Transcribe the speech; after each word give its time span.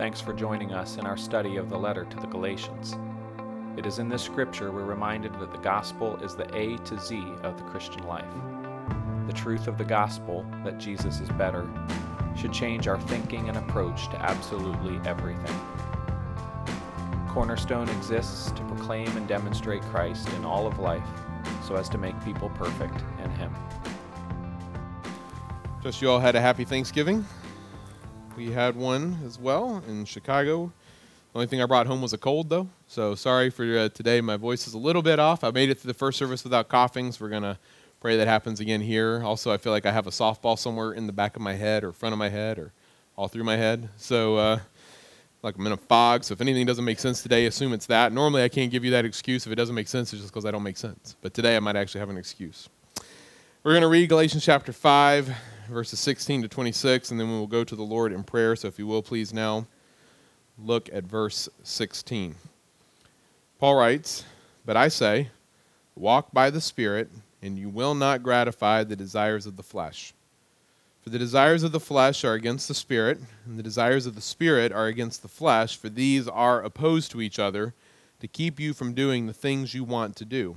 Thanks 0.00 0.18
for 0.18 0.32
joining 0.32 0.72
us 0.72 0.96
in 0.96 1.04
our 1.04 1.18
study 1.18 1.58
of 1.58 1.68
the 1.68 1.76
letter 1.76 2.06
to 2.06 2.16
the 2.16 2.26
Galatians. 2.26 2.96
It 3.76 3.84
is 3.84 3.98
in 3.98 4.08
this 4.08 4.22
scripture 4.22 4.72
we're 4.72 4.86
reminded 4.86 5.38
that 5.38 5.52
the 5.52 5.58
gospel 5.58 6.16
is 6.24 6.34
the 6.34 6.48
A 6.56 6.78
to 6.86 6.98
Z 6.98 7.22
of 7.42 7.58
the 7.58 7.64
Christian 7.64 8.06
life. 8.06 8.24
The 9.26 9.34
truth 9.34 9.68
of 9.68 9.76
the 9.76 9.84
gospel, 9.84 10.46
that 10.64 10.78
Jesus 10.78 11.20
is 11.20 11.28
better, 11.28 11.68
should 12.34 12.50
change 12.50 12.88
our 12.88 12.98
thinking 12.98 13.50
and 13.50 13.58
approach 13.58 14.08
to 14.08 14.16
absolutely 14.22 14.98
everything. 15.06 15.60
Cornerstone 17.28 17.90
exists 17.90 18.52
to 18.52 18.62
proclaim 18.62 19.14
and 19.18 19.28
demonstrate 19.28 19.82
Christ 19.82 20.32
in 20.32 20.46
all 20.46 20.66
of 20.66 20.78
life 20.78 21.06
so 21.68 21.74
as 21.74 21.90
to 21.90 21.98
make 21.98 22.18
people 22.24 22.48
perfect 22.54 23.04
in 23.22 23.30
Him. 23.32 23.54
Trust 25.82 26.00
you 26.00 26.10
all 26.10 26.20
had 26.20 26.36
a 26.36 26.40
happy 26.40 26.64
Thanksgiving. 26.64 27.26
We 28.40 28.52
had 28.52 28.74
one 28.74 29.18
as 29.26 29.38
well 29.38 29.84
in 29.86 30.06
Chicago. 30.06 30.72
The 31.34 31.38
only 31.38 31.46
thing 31.46 31.60
I 31.60 31.66
brought 31.66 31.86
home 31.86 32.00
was 32.00 32.14
a 32.14 32.18
cold, 32.18 32.48
though. 32.48 32.70
So 32.88 33.14
sorry 33.14 33.50
for 33.50 33.64
uh, 33.78 33.90
today. 33.90 34.22
My 34.22 34.38
voice 34.38 34.66
is 34.66 34.72
a 34.72 34.78
little 34.78 35.02
bit 35.02 35.18
off. 35.18 35.44
I 35.44 35.50
made 35.50 35.68
it 35.68 35.78
through 35.78 35.92
the 35.92 35.98
first 35.98 36.18
service 36.18 36.42
without 36.42 36.70
coughing, 36.70 37.12
so 37.12 37.22
we're 37.22 37.28
going 37.28 37.42
to 37.42 37.58
pray 38.00 38.16
that 38.16 38.26
happens 38.26 38.58
again 38.58 38.80
here. 38.80 39.22
Also, 39.22 39.52
I 39.52 39.58
feel 39.58 39.72
like 39.72 39.84
I 39.84 39.92
have 39.92 40.06
a 40.06 40.10
softball 40.10 40.58
somewhere 40.58 40.92
in 40.92 41.06
the 41.06 41.12
back 41.12 41.36
of 41.36 41.42
my 41.42 41.52
head 41.52 41.84
or 41.84 41.92
front 41.92 42.14
of 42.14 42.18
my 42.18 42.30
head 42.30 42.58
or 42.58 42.72
all 43.14 43.28
through 43.28 43.44
my 43.44 43.58
head. 43.58 43.90
So, 43.98 44.36
uh, 44.36 44.60
like 45.42 45.58
I'm 45.58 45.66
in 45.66 45.72
a 45.72 45.76
fog. 45.76 46.24
So 46.24 46.32
if 46.32 46.40
anything 46.40 46.64
doesn't 46.64 46.86
make 46.86 46.98
sense 46.98 47.22
today, 47.22 47.44
assume 47.44 47.74
it's 47.74 47.86
that. 47.86 48.10
Normally, 48.10 48.42
I 48.42 48.48
can't 48.48 48.70
give 48.70 48.86
you 48.86 48.92
that 48.92 49.04
excuse. 49.04 49.44
If 49.44 49.52
it 49.52 49.56
doesn't 49.56 49.74
make 49.74 49.88
sense, 49.88 50.14
it's 50.14 50.22
just 50.22 50.32
because 50.32 50.46
I 50.46 50.50
don't 50.50 50.62
make 50.62 50.78
sense. 50.78 51.14
But 51.20 51.34
today, 51.34 51.56
I 51.56 51.60
might 51.60 51.76
actually 51.76 52.00
have 52.00 52.08
an 52.08 52.16
excuse. 52.16 52.70
We're 53.62 53.72
going 53.72 53.82
to 53.82 53.88
read 53.88 54.08
Galatians 54.08 54.42
chapter 54.42 54.72
5, 54.72 55.36
verses 55.68 56.00
16 56.00 56.40
to 56.40 56.48
26, 56.48 57.10
and 57.10 57.20
then 57.20 57.28
we 57.28 57.34
will 57.34 57.46
go 57.46 57.62
to 57.62 57.76
the 57.76 57.82
Lord 57.82 58.10
in 58.10 58.24
prayer. 58.24 58.56
So 58.56 58.68
if 58.68 58.78
you 58.78 58.86
will, 58.86 59.02
please 59.02 59.34
now 59.34 59.66
look 60.58 60.88
at 60.90 61.04
verse 61.04 61.46
16. 61.62 62.36
Paul 63.58 63.74
writes, 63.74 64.24
But 64.64 64.78
I 64.78 64.88
say, 64.88 65.28
walk 65.94 66.32
by 66.32 66.48
the 66.48 66.62
Spirit, 66.62 67.10
and 67.42 67.58
you 67.58 67.68
will 67.68 67.94
not 67.94 68.22
gratify 68.22 68.84
the 68.84 68.96
desires 68.96 69.44
of 69.44 69.58
the 69.58 69.62
flesh. 69.62 70.14
For 71.02 71.10
the 71.10 71.18
desires 71.18 71.62
of 71.62 71.72
the 71.72 71.80
flesh 71.80 72.24
are 72.24 72.32
against 72.32 72.66
the 72.66 72.72
Spirit, 72.72 73.18
and 73.44 73.58
the 73.58 73.62
desires 73.62 74.06
of 74.06 74.14
the 74.14 74.22
Spirit 74.22 74.72
are 74.72 74.86
against 74.86 75.20
the 75.20 75.28
flesh, 75.28 75.76
for 75.76 75.90
these 75.90 76.26
are 76.26 76.62
opposed 76.62 77.10
to 77.10 77.20
each 77.20 77.38
other 77.38 77.74
to 78.20 78.26
keep 78.26 78.58
you 78.58 78.72
from 78.72 78.94
doing 78.94 79.26
the 79.26 79.34
things 79.34 79.74
you 79.74 79.84
want 79.84 80.16
to 80.16 80.24
do. 80.24 80.56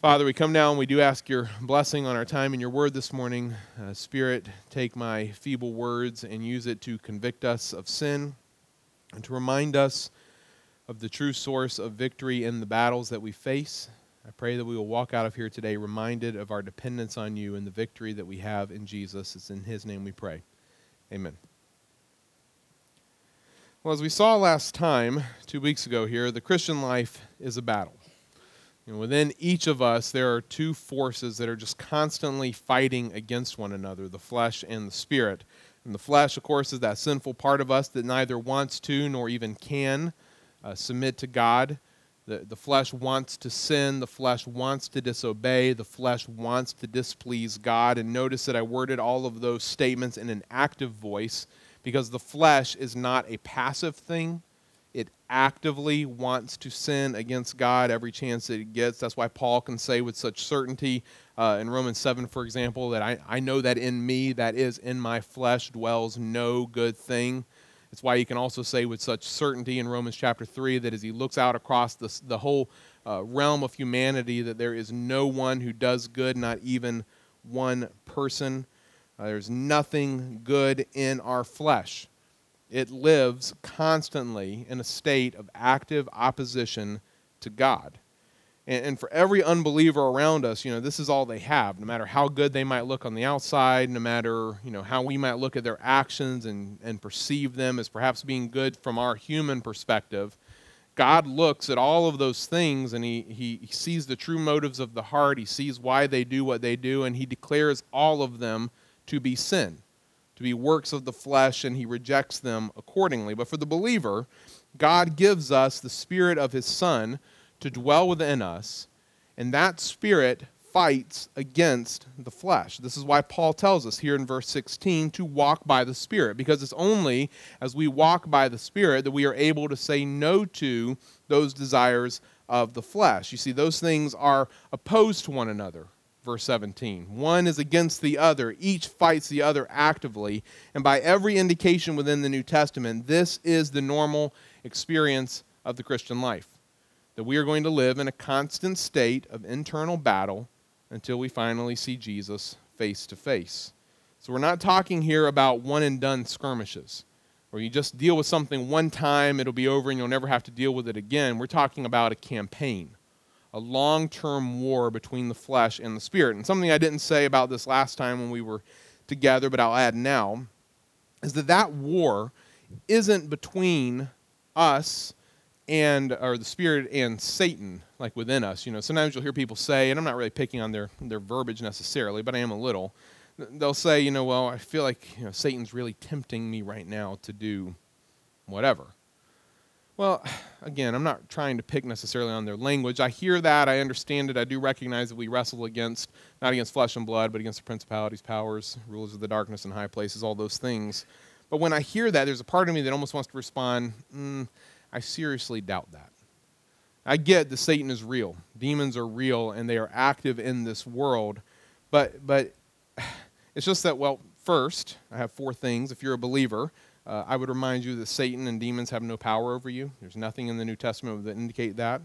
Father, 0.00 0.24
we 0.24 0.32
come 0.32 0.50
now 0.50 0.70
and 0.70 0.78
we 0.78 0.86
do 0.86 1.02
ask 1.02 1.28
your 1.28 1.50
blessing 1.60 2.06
on 2.06 2.16
our 2.16 2.24
time 2.24 2.54
in 2.54 2.60
your 2.60 2.70
word 2.70 2.94
this 2.94 3.12
morning. 3.12 3.52
Uh, 3.78 3.92
Spirit, 3.92 4.48
take 4.70 4.96
my 4.96 5.26
feeble 5.26 5.74
words 5.74 6.24
and 6.24 6.42
use 6.42 6.66
it 6.66 6.80
to 6.80 6.96
convict 7.00 7.44
us 7.44 7.74
of 7.74 7.86
sin 7.86 8.34
and 9.12 9.22
to 9.22 9.34
remind 9.34 9.76
us 9.76 10.10
of 10.88 11.00
the 11.00 11.08
true 11.10 11.34
source 11.34 11.78
of 11.78 11.92
victory 11.92 12.44
in 12.44 12.60
the 12.60 12.66
battles 12.66 13.10
that 13.10 13.20
we 13.20 13.30
face. 13.30 13.90
I 14.26 14.30
pray 14.30 14.56
that 14.56 14.64
we 14.64 14.74
will 14.74 14.86
walk 14.86 15.12
out 15.12 15.26
of 15.26 15.34
here 15.34 15.50
today 15.50 15.76
reminded 15.76 16.34
of 16.34 16.50
our 16.50 16.62
dependence 16.62 17.18
on 17.18 17.36
you 17.36 17.56
and 17.56 17.66
the 17.66 17.70
victory 17.70 18.14
that 18.14 18.26
we 18.26 18.38
have 18.38 18.70
in 18.70 18.86
Jesus. 18.86 19.36
It's 19.36 19.50
in 19.50 19.62
his 19.64 19.84
name 19.84 20.02
we 20.02 20.12
pray. 20.12 20.40
Amen. 21.12 21.36
Well, 23.84 23.92
as 23.92 24.00
we 24.00 24.08
saw 24.08 24.34
last 24.36 24.74
time, 24.74 25.24
two 25.44 25.60
weeks 25.60 25.84
ago 25.84 26.06
here, 26.06 26.30
the 26.30 26.40
Christian 26.40 26.80
life 26.80 27.20
is 27.38 27.58
a 27.58 27.62
battle. 27.62 27.99
Know, 28.90 28.98
within 28.98 29.32
each 29.38 29.68
of 29.68 29.80
us, 29.80 30.10
there 30.10 30.34
are 30.34 30.40
two 30.40 30.74
forces 30.74 31.38
that 31.38 31.48
are 31.48 31.56
just 31.56 31.78
constantly 31.78 32.50
fighting 32.50 33.12
against 33.12 33.56
one 33.56 33.72
another 33.72 34.08
the 34.08 34.18
flesh 34.18 34.64
and 34.68 34.88
the 34.88 34.92
spirit. 34.92 35.44
And 35.84 35.94
the 35.94 35.98
flesh, 35.98 36.36
of 36.36 36.42
course, 36.42 36.72
is 36.72 36.80
that 36.80 36.98
sinful 36.98 37.34
part 37.34 37.60
of 37.60 37.70
us 37.70 37.88
that 37.88 38.04
neither 38.04 38.38
wants 38.38 38.80
to 38.80 39.08
nor 39.08 39.28
even 39.28 39.54
can 39.54 40.12
uh, 40.64 40.74
submit 40.74 41.18
to 41.18 41.28
God. 41.28 41.78
The, 42.26 42.38
the 42.38 42.56
flesh 42.56 42.92
wants 42.92 43.36
to 43.38 43.50
sin. 43.50 44.00
The 44.00 44.06
flesh 44.08 44.46
wants 44.46 44.88
to 44.88 45.00
disobey. 45.00 45.72
The 45.72 45.84
flesh 45.84 46.28
wants 46.28 46.72
to 46.74 46.86
displease 46.88 47.58
God. 47.58 47.96
And 47.96 48.12
notice 48.12 48.44
that 48.46 48.56
I 48.56 48.62
worded 48.62 48.98
all 48.98 49.24
of 49.24 49.40
those 49.40 49.62
statements 49.62 50.18
in 50.18 50.28
an 50.28 50.42
active 50.50 50.90
voice 50.90 51.46
because 51.82 52.10
the 52.10 52.18
flesh 52.18 52.74
is 52.74 52.96
not 52.96 53.24
a 53.28 53.38
passive 53.38 53.94
thing 53.94 54.42
it 54.92 55.08
actively 55.28 56.04
wants 56.04 56.56
to 56.56 56.70
sin 56.70 57.14
against 57.14 57.56
God 57.56 57.90
every 57.90 58.10
chance 58.10 58.48
that 58.48 58.60
it 58.60 58.72
gets. 58.72 58.98
That's 58.98 59.16
why 59.16 59.28
Paul 59.28 59.60
can 59.60 59.78
say 59.78 60.00
with 60.00 60.16
such 60.16 60.44
certainty 60.44 61.04
uh, 61.38 61.58
in 61.60 61.70
Romans 61.70 61.98
7, 61.98 62.26
for 62.26 62.44
example, 62.44 62.90
that 62.90 63.02
I, 63.02 63.18
I 63.28 63.40
know 63.40 63.60
that 63.60 63.78
in 63.78 64.04
me, 64.04 64.32
that 64.32 64.56
is, 64.56 64.78
in 64.78 65.00
my 65.00 65.20
flesh, 65.20 65.70
dwells 65.70 66.18
no 66.18 66.66
good 66.66 66.96
thing. 66.96 67.44
It's 67.92 68.02
why 68.02 68.18
he 68.18 68.24
can 68.24 68.36
also 68.36 68.62
say 68.62 68.84
with 68.84 69.00
such 69.00 69.24
certainty 69.24 69.78
in 69.78 69.88
Romans 69.88 70.16
chapter 70.16 70.44
3 70.44 70.78
that 70.78 70.94
as 70.94 71.02
he 71.02 71.12
looks 71.12 71.38
out 71.38 71.56
across 71.56 71.94
the, 71.94 72.20
the 72.26 72.38
whole 72.38 72.70
uh, 73.06 73.22
realm 73.22 73.62
of 73.62 73.74
humanity, 73.74 74.42
that 74.42 74.58
there 74.58 74.74
is 74.74 74.92
no 74.92 75.26
one 75.26 75.60
who 75.60 75.72
does 75.72 76.08
good, 76.08 76.36
not 76.36 76.58
even 76.58 77.04
one 77.42 77.88
person. 78.04 78.66
Uh, 79.18 79.24
there's 79.24 79.50
nothing 79.50 80.40
good 80.44 80.86
in 80.94 81.20
our 81.20 81.44
flesh 81.44 82.08
it 82.70 82.90
lives 82.90 83.52
constantly 83.62 84.64
in 84.68 84.80
a 84.80 84.84
state 84.84 85.34
of 85.34 85.50
active 85.54 86.08
opposition 86.12 87.00
to 87.40 87.50
God. 87.50 87.98
And, 88.66 88.86
and, 88.86 89.00
for 89.00 89.12
every 89.12 89.42
unbeliever 89.42 90.00
around 90.00 90.44
us, 90.44 90.64
you 90.64 90.70
know, 90.70 90.80
this 90.80 91.00
is 91.00 91.08
all 91.08 91.26
they 91.26 91.40
have. 91.40 91.80
No 91.80 91.86
matter 91.86 92.06
how 92.06 92.28
good 92.28 92.52
they 92.52 92.62
might 92.62 92.82
look 92.82 93.04
on 93.04 93.14
the 93.14 93.24
outside, 93.24 93.90
no 93.90 93.98
matter, 93.98 94.58
you 94.62 94.70
know, 94.70 94.82
how 94.82 95.02
we 95.02 95.16
might 95.16 95.38
look 95.38 95.56
at 95.56 95.64
their 95.64 95.78
actions 95.82 96.46
and, 96.46 96.78
and 96.82 97.02
perceive 97.02 97.56
them 97.56 97.78
as 97.78 97.88
perhaps 97.88 98.22
being 98.22 98.50
good 98.50 98.76
from 98.76 98.98
our 98.98 99.16
human 99.16 99.60
perspective, 99.62 100.38
God 100.94 101.26
looks 101.26 101.70
at 101.70 101.78
all 101.78 102.06
of 102.06 102.18
those 102.18 102.46
things 102.46 102.92
and 102.92 103.02
he, 103.02 103.22
he, 103.22 103.58
he 103.62 103.72
sees 103.72 104.06
the 104.06 104.16
true 104.16 104.38
motives 104.38 104.78
of 104.78 104.94
the 104.94 105.02
heart. 105.02 105.38
He 105.38 105.46
sees 105.46 105.80
why 105.80 106.06
they 106.06 106.24
do 106.24 106.44
what 106.44 106.60
they 106.60 106.76
do, 106.76 107.04
and 107.04 107.16
he 107.16 107.26
declares 107.26 107.82
all 107.92 108.22
of 108.22 108.38
them 108.38 108.70
to 109.06 109.18
be 109.18 109.34
sin 109.34 109.82
to 110.40 110.44
be 110.44 110.54
works 110.54 110.94
of 110.94 111.04
the 111.04 111.12
flesh, 111.12 111.64
and 111.64 111.76
he 111.76 111.84
rejects 111.84 112.38
them 112.38 112.70
accordingly. 112.74 113.34
But 113.34 113.46
for 113.46 113.58
the 113.58 113.66
believer, 113.66 114.26
God 114.78 115.14
gives 115.14 115.52
us 115.52 115.80
the 115.80 115.90
Spirit 115.90 116.38
of 116.38 116.52
his 116.52 116.64
Son 116.64 117.18
to 117.60 117.70
dwell 117.70 118.08
within 118.08 118.40
us, 118.40 118.88
and 119.36 119.52
that 119.52 119.80
Spirit 119.80 120.44
fights 120.72 121.28
against 121.36 122.06
the 122.18 122.30
flesh. 122.30 122.78
This 122.78 122.96
is 122.96 123.04
why 123.04 123.20
Paul 123.20 123.52
tells 123.52 123.86
us 123.86 123.98
here 123.98 124.14
in 124.14 124.24
verse 124.24 124.48
16 124.48 125.10
to 125.10 125.26
walk 125.26 125.66
by 125.66 125.84
the 125.84 125.92
Spirit, 125.92 126.38
because 126.38 126.62
it's 126.62 126.72
only 126.72 127.28
as 127.60 127.76
we 127.76 127.86
walk 127.86 128.30
by 128.30 128.48
the 128.48 128.56
Spirit 128.56 129.04
that 129.04 129.10
we 129.10 129.26
are 129.26 129.34
able 129.34 129.68
to 129.68 129.76
say 129.76 130.06
no 130.06 130.46
to 130.46 130.96
those 131.28 131.52
desires 131.52 132.22
of 132.48 132.72
the 132.72 132.80
flesh. 132.80 133.30
You 133.30 133.36
see, 133.36 133.52
those 133.52 133.78
things 133.78 134.14
are 134.14 134.48
opposed 134.72 135.26
to 135.26 135.32
one 135.32 135.50
another 135.50 135.88
verse 136.24 136.44
17. 136.44 137.16
One 137.16 137.46
is 137.46 137.58
against 137.58 138.00
the 138.00 138.18
other, 138.18 138.54
each 138.58 138.88
fights 138.88 139.28
the 139.28 139.42
other 139.42 139.66
actively. 139.70 140.42
And 140.74 140.84
by 140.84 141.00
every 141.00 141.36
indication 141.36 141.96
within 141.96 142.22
the 142.22 142.28
New 142.28 142.42
Testament, 142.42 143.06
this 143.06 143.38
is 143.42 143.70
the 143.70 143.80
normal 143.80 144.34
experience 144.64 145.44
of 145.64 145.76
the 145.76 145.82
Christian 145.82 146.20
life. 146.20 146.48
That 147.16 147.24
we 147.24 147.36
are 147.36 147.44
going 147.44 147.62
to 147.64 147.70
live 147.70 147.98
in 147.98 148.08
a 148.08 148.12
constant 148.12 148.78
state 148.78 149.26
of 149.30 149.44
internal 149.44 149.96
battle 149.96 150.48
until 150.90 151.18
we 151.18 151.28
finally 151.28 151.76
see 151.76 151.96
Jesus 151.96 152.56
face 152.76 153.06
to 153.06 153.16
face. 153.16 153.72
So 154.18 154.32
we're 154.32 154.38
not 154.38 154.60
talking 154.60 155.02
here 155.02 155.26
about 155.26 155.60
one 155.60 155.82
and 155.82 156.00
done 156.00 156.24
skirmishes 156.24 157.04
where 157.50 157.62
you 157.62 157.68
just 157.68 157.98
deal 157.98 158.16
with 158.16 158.26
something 158.26 158.68
one 158.68 158.90
time, 158.90 159.40
it'll 159.40 159.52
be 159.52 159.66
over, 159.66 159.90
and 159.90 159.98
you'll 159.98 160.08
never 160.08 160.28
have 160.28 160.44
to 160.44 160.50
deal 160.50 160.72
with 160.72 160.88
it 160.88 160.96
again. 160.96 161.36
We're 161.36 161.46
talking 161.46 161.84
about 161.84 162.12
a 162.12 162.16
campaign 162.16 162.90
a 163.52 163.58
long 163.58 164.08
term 164.08 164.60
war 164.60 164.90
between 164.90 165.28
the 165.28 165.34
flesh 165.34 165.78
and 165.78 165.96
the 165.96 166.00
spirit. 166.00 166.36
And 166.36 166.46
something 166.46 166.70
I 166.70 166.78
didn't 166.78 167.00
say 167.00 167.24
about 167.24 167.50
this 167.50 167.66
last 167.66 167.96
time 167.96 168.20
when 168.20 168.30
we 168.30 168.40
were 168.40 168.62
together, 169.06 169.50
but 169.50 169.60
I'll 169.60 169.74
add 169.74 169.94
now, 169.94 170.46
is 171.22 171.32
that 171.34 171.48
that 171.48 171.72
war 171.72 172.32
isn't 172.88 173.28
between 173.28 174.08
us 174.54 175.14
and 175.68 176.16
or 176.20 176.36
the 176.36 176.44
spirit 176.44 176.88
and 176.92 177.20
Satan, 177.20 177.82
like 177.98 178.16
within 178.16 178.44
us. 178.44 178.66
You 178.66 178.72
know, 178.72 178.80
sometimes 178.80 179.14
you'll 179.14 179.22
hear 179.22 179.32
people 179.32 179.56
say, 179.56 179.90
and 179.90 179.98
I'm 179.98 180.04
not 180.04 180.16
really 180.16 180.30
picking 180.30 180.60
on 180.60 180.72
their 180.72 180.90
their 181.00 181.20
verbiage 181.20 181.62
necessarily, 181.62 182.22
but 182.22 182.34
I 182.34 182.38
am 182.38 182.50
a 182.50 182.58
little. 182.58 182.94
They'll 183.38 183.72
say, 183.72 184.00
you 184.00 184.10
know, 184.10 184.24
well, 184.24 184.48
I 184.48 184.58
feel 184.58 184.82
like 184.82 185.16
you 185.18 185.24
know, 185.24 185.30
Satan's 185.30 185.72
really 185.72 185.94
tempting 185.94 186.50
me 186.50 186.62
right 186.62 186.86
now 186.86 187.18
to 187.22 187.32
do 187.32 187.74
whatever. 188.46 188.88
Well, 190.00 190.24
again, 190.62 190.94
I'm 190.94 191.02
not 191.02 191.28
trying 191.28 191.58
to 191.58 191.62
pick 191.62 191.84
necessarily 191.84 192.32
on 192.32 192.46
their 192.46 192.56
language. 192.56 193.00
I 193.00 193.10
hear 193.10 193.38
that. 193.42 193.68
I 193.68 193.80
understand 193.80 194.30
it. 194.30 194.38
I 194.38 194.44
do 194.44 194.58
recognize 194.58 195.10
that 195.10 195.14
we 195.14 195.28
wrestle 195.28 195.66
against, 195.66 196.10
not 196.40 196.54
against 196.54 196.72
flesh 196.72 196.96
and 196.96 197.04
blood, 197.04 197.32
but 197.32 197.40
against 197.42 197.58
the 197.58 197.64
principalities, 197.64 198.22
powers, 198.22 198.78
rulers 198.88 199.12
of 199.12 199.20
the 199.20 199.28
darkness 199.28 199.66
and 199.66 199.74
high 199.74 199.88
places, 199.88 200.22
all 200.22 200.34
those 200.34 200.56
things. 200.56 201.04
But 201.50 201.58
when 201.58 201.74
I 201.74 201.80
hear 201.80 202.10
that, 202.10 202.24
there's 202.24 202.40
a 202.40 202.44
part 202.44 202.70
of 202.70 202.74
me 202.74 202.80
that 202.80 202.92
almost 202.94 203.12
wants 203.12 203.28
to 203.28 203.36
respond, 203.36 203.92
mm, 204.16 204.48
I 204.90 205.00
seriously 205.00 205.60
doubt 205.60 205.92
that. 205.92 206.08
I 207.04 207.18
get 207.18 207.50
that 207.50 207.58
Satan 207.58 207.90
is 207.90 208.02
real. 208.02 208.36
Demons 208.56 208.96
are 208.96 209.06
real 209.06 209.50
and 209.50 209.68
they 209.68 209.76
are 209.76 209.90
active 209.92 210.38
in 210.38 210.64
this 210.64 210.86
world. 210.86 211.42
But, 211.90 212.26
but 212.26 212.54
it's 213.54 213.66
just 213.66 213.82
that, 213.82 213.98
well, 213.98 214.18
first, 214.44 214.96
I 215.12 215.18
have 215.18 215.30
four 215.30 215.52
things. 215.52 215.92
If 215.92 216.02
you're 216.02 216.14
a 216.14 216.18
believer, 216.18 216.72
uh, 217.06 217.24
I 217.26 217.36
would 217.36 217.48
remind 217.48 217.84
you 217.84 217.96
that 217.96 218.06
Satan 218.06 218.46
and 218.46 218.60
demons 218.60 218.90
have 218.90 219.02
no 219.02 219.16
power 219.16 219.54
over 219.54 219.70
you. 219.70 219.92
There's 220.00 220.16
nothing 220.16 220.48
in 220.48 220.58
the 220.58 220.64
New 220.64 220.76
Testament 220.76 221.24
that 221.24 221.36
indicate 221.36 221.76
that. 221.76 222.02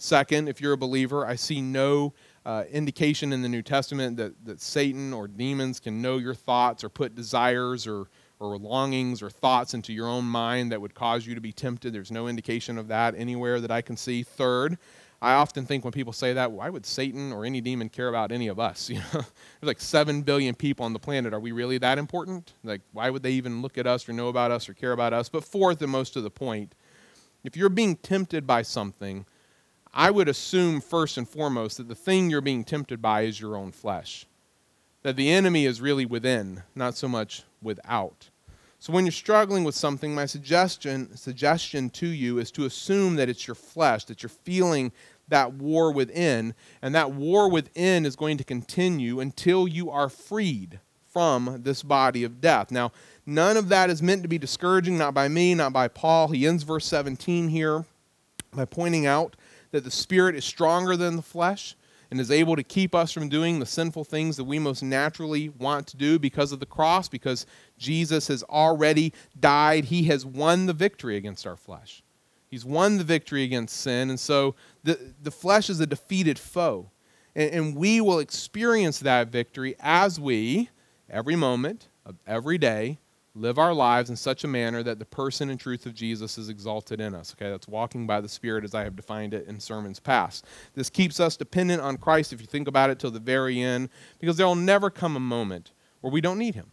Second, 0.00 0.48
if 0.48 0.60
you're 0.60 0.74
a 0.74 0.78
believer, 0.78 1.26
I 1.26 1.34
see 1.34 1.60
no 1.60 2.14
uh, 2.46 2.64
indication 2.70 3.32
in 3.32 3.42
the 3.42 3.48
New 3.48 3.62
Testament 3.62 4.16
that, 4.16 4.32
that 4.44 4.60
Satan 4.60 5.12
or 5.12 5.26
demons 5.26 5.80
can 5.80 6.00
know 6.00 6.18
your 6.18 6.34
thoughts 6.34 6.84
or 6.84 6.88
put 6.88 7.16
desires 7.16 7.84
or, 7.84 8.06
or 8.38 8.56
longings 8.58 9.22
or 9.22 9.28
thoughts 9.28 9.74
into 9.74 9.92
your 9.92 10.06
own 10.06 10.24
mind 10.24 10.70
that 10.70 10.80
would 10.80 10.94
cause 10.94 11.26
you 11.26 11.34
to 11.34 11.40
be 11.40 11.52
tempted. 11.52 11.92
There's 11.92 12.12
no 12.12 12.28
indication 12.28 12.78
of 12.78 12.86
that 12.88 13.16
anywhere 13.16 13.60
that 13.60 13.72
I 13.72 13.82
can 13.82 13.96
see. 13.96 14.22
Third, 14.22 14.78
I 15.20 15.32
often 15.32 15.66
think 15.66 15.84
when 15.84 15.92
people 15.92 16.12
say 16.12 16.32
that, 16.34 16.52
why 16.52 16.70
would 16.70 16.86
Satan 16.86 17.32
or 17.32 17.44
any 17.44 17.60
demon 17.60 17.88
care 17.88 18.08
about 18.08 18.30
any 18.30 18.46
of 18.48 18.60
us? 18.60 18.88
You 18.98 19.00
know, 19.00 19.04
there's 19.12 19.24
like 19.62 19.80
seven 19.80 20.22
billion 20.22 20.54
people 20.54 20.84
on 20.84 20.92
the 20.92 20.98
planet. 20.98 21.34
Are 21.34 21.40
we 21.40 21.52
really 21.52 21.78
that 21.78 21.98
important? 21.98 22.52
Like, 22.62 22.82
why 22.92 23.10
would 23.10 23.22
they 23.22 23.32
even 23.32 23.60
look 23.62 23.78
at 23.78 23.86
us 23.86 24.08
or 24.08 24.12
know 24.12 24.28
about 24.28 24.50
us 24.50 24.68
or 24.68 24.74
care 24.74 24.92
about 24.92 25.12
us? 25.12 25.28
But 25.28 25.44
fourth, 25.44 25.82
and 25.82 25.90
most 25.90 26.16
of 26.16 26.22
the 26.22 26.30
point, 26.30 26.74
if 27.42 27.56
you're 27.56 27.68
being 27.68 27.96
tempted 27.96 28.46
by 28.46 28.62
something, 28.62 29.26
I 29.92 30.10
would 30.10 30.28
assume 30.28 30.80
first 30.80 31.16
and 31.16 31.28
foremost 31.28 31.78
that 31.78 31.88
the 31.88 31.94
thing 31.94 32.30
you're 32.30 32.40
being 32.40 32.64
tempted 32.64 33.02
by 33.02 33.22
is 33.22 33.40
your 33.40 33.56
own 33.56 33.72
flesh. 33.72 34.26
That 35.02 35.16
the 35.16 35.30
enemy 35.30 35.64
is 35.64 35.80
really 35.80 36.06
within, 36.06 36.62
not 36.74 36.96
so 36.96 37.08
much 37.08 37.42
without. 37.62 38.30
So 38.80 38.92
when 38.92 39.04
you're 39.04 39.12
struggling 39.12 39.64
with 39.64 39.74
something, 39.74 40.14
my 40.14 40.26
suggestion 40.26 41.16
suggestion 41.16 41.90
to 41.90 42.06
you 42.06 42.38
is 42.38 42.50
to 42.52 42.64
assume 42.64 43.16
that 43.16 43.28
it's 43.28 43.46
your 43.46 43.56
flesh, 43.56 44.04
that 44.04 44.22
you're 44.22 44.30
feeling 44.30 44.92
that 45.28 45.52
war 45.54 45.92
within, 45.92 46.54
and 46.80 46.94
that 46.94 47.12
war 47.12 47.50
within 47.50 48.06
is 48.06 48.16
going 48.16 48.38
to 48.38 48.44
continue 48.44 49.20
until 49.20 49.68
you 49.68 49.90
are 49.90 50.08
freed 50.08 50.80
from 51.12 51.60
this 51.62 51.82
body 51.82 52.22
of 52.22 52.40
death. 52.40 52.70
Now, 52.70 52.92
none 53.26 53.56
of 53.56 53.68
that 53.68 53.90
is 53.90 54.02
meant 54.02 54.22
to 54.22 54.28
be 54.28 54.38
discouraging, 54.38 54.96
not 54.96 55.12
by 55.12 55.28
me, 55.28 55.54
not 55.54 55.72
by 55.72 55.88
Paul. 55.88 56.28
He 56.28 56.46
ends 56.46 56.62
verse 56.62 56.86
17 56.86 57.48
here 57.48 57.84
by 58.54 58.64
pointing 58.64 59.06
out 59.06 59.36
that 59.72 59.84
the 59.84 59.90
spirit 59.90 60.34
is 60.34 60.44
stronger 60.44 60.96
than 60.96 61.16
the 61.16 61.22
flesh 61.22 61.74
and 62.10 62.20
is 62.20 62.30
able 62.30 62.56
to 62.56 62.62
keep 62.62 62.94
us 62.94 63.12
from 63.12 63.28
doing 63.28 63.58
the 63.58 63.66
sinful 63.66 64.04
things 64.04 64.36
that 64.36 64.44
we 64.44 64.58
most 64.58 64.82
naturally 64.82 65.50
want 65.50 65.86
to 65.88 65.96
do 65.96 66.18
because 66.18 66.52
of 66.52 66.60
the 66.60 66.66
cross, 66.66 67.08
because 67.08 67.46
Jesus 67.76 68.28
has 68.28 68.42
already 68.44 69.12
died. 69.38 69.86
He 69.86 70.04
has 70.04 70.24
won 70.24 70.66
the 70.66 70.72
victory 70.72 71.16
against 71.16 71.46
our 71.46 71.56
flesh. 71.56 72.02
He's 72.50 72.64
won 72.64 72.96
the 72.96 73.04
victory 73.04 73.42
against 73.42 73.76
sin. 73.76 74.08
And 74.08 74.18
so 74.18 74.54
the, 74.82 75.12
the 75.22 75.30
flesh 75.30 75.68
is 75.68 75.80
a 75.80 75.86
defeated 75.86 76.38
foe. 76.38 76.90
And, 77.36 77.50
and 77.50 77.76
we 77.76 78.00
will 78.00 78.20
experience 78.20 79.00
that 79.00 79.28
victory 79.28 79.76
as 79.80 80.18
we, 80.18 80.70
every 81.10 81.36
moment 81.36 81.88
of 82.06 82.16
every 82.26 82.56
day, 82.56 82.98
live 83.38 83.58
our 83.58 83.72
lives 83.72 84.10
in 84.10 84.16
such 84.16 84.44
a 84.44 84.48
manner 84.48 84.82
that 84.82 84.98
the 84.98 85.04
person 85.04 85.48
and 85.50 85.58
truth 85.60 85.86
of 85.86 85.94
Jesus 85.94 86.38
is 86.38 86.48
exalted 86.48 87.00
in 87.00 87.14
us. 87.14 87.34
Okay, 87.34 87.50
that's 87.50 87.68
walking 87.68 88.06
by 88.06 88.20
the 88.20 88.28
Spirit 88.28 88.64
as 88.64 88.74
I 88.74 88.84
have 88.84 88.96
defined 88.96 89.34
it 89.34 89.46
in 89.46 89.60
sermons 89.60 90.00
past. 90.00 90.44
This 90.74 90.90
keeps 90.90 91.20
us 91.20 91.36
dependent 91.36 91.80
on 91.80 91.96
Christ 91.96 92.32
if 92.32 92.40
you 92.40 92.46
think 92.46 92.68
about 92.68 92.90
it 92.90 92.98
till 92.98 93.10
the 93.10 93.20
very 93.20 93.60
end, 93.60 93.90
because 94.18 94.36
there 94.36 94.46
will 94.46 94.54
never 94.54 94.90
come 94.90 95.16
a 95.16 95.20
moment 95.20 95.72
where 96.00 96.12
we 96.12 96.20
don't 96.20 96.38
need 96.38 96.54
Him. 96.54 96.72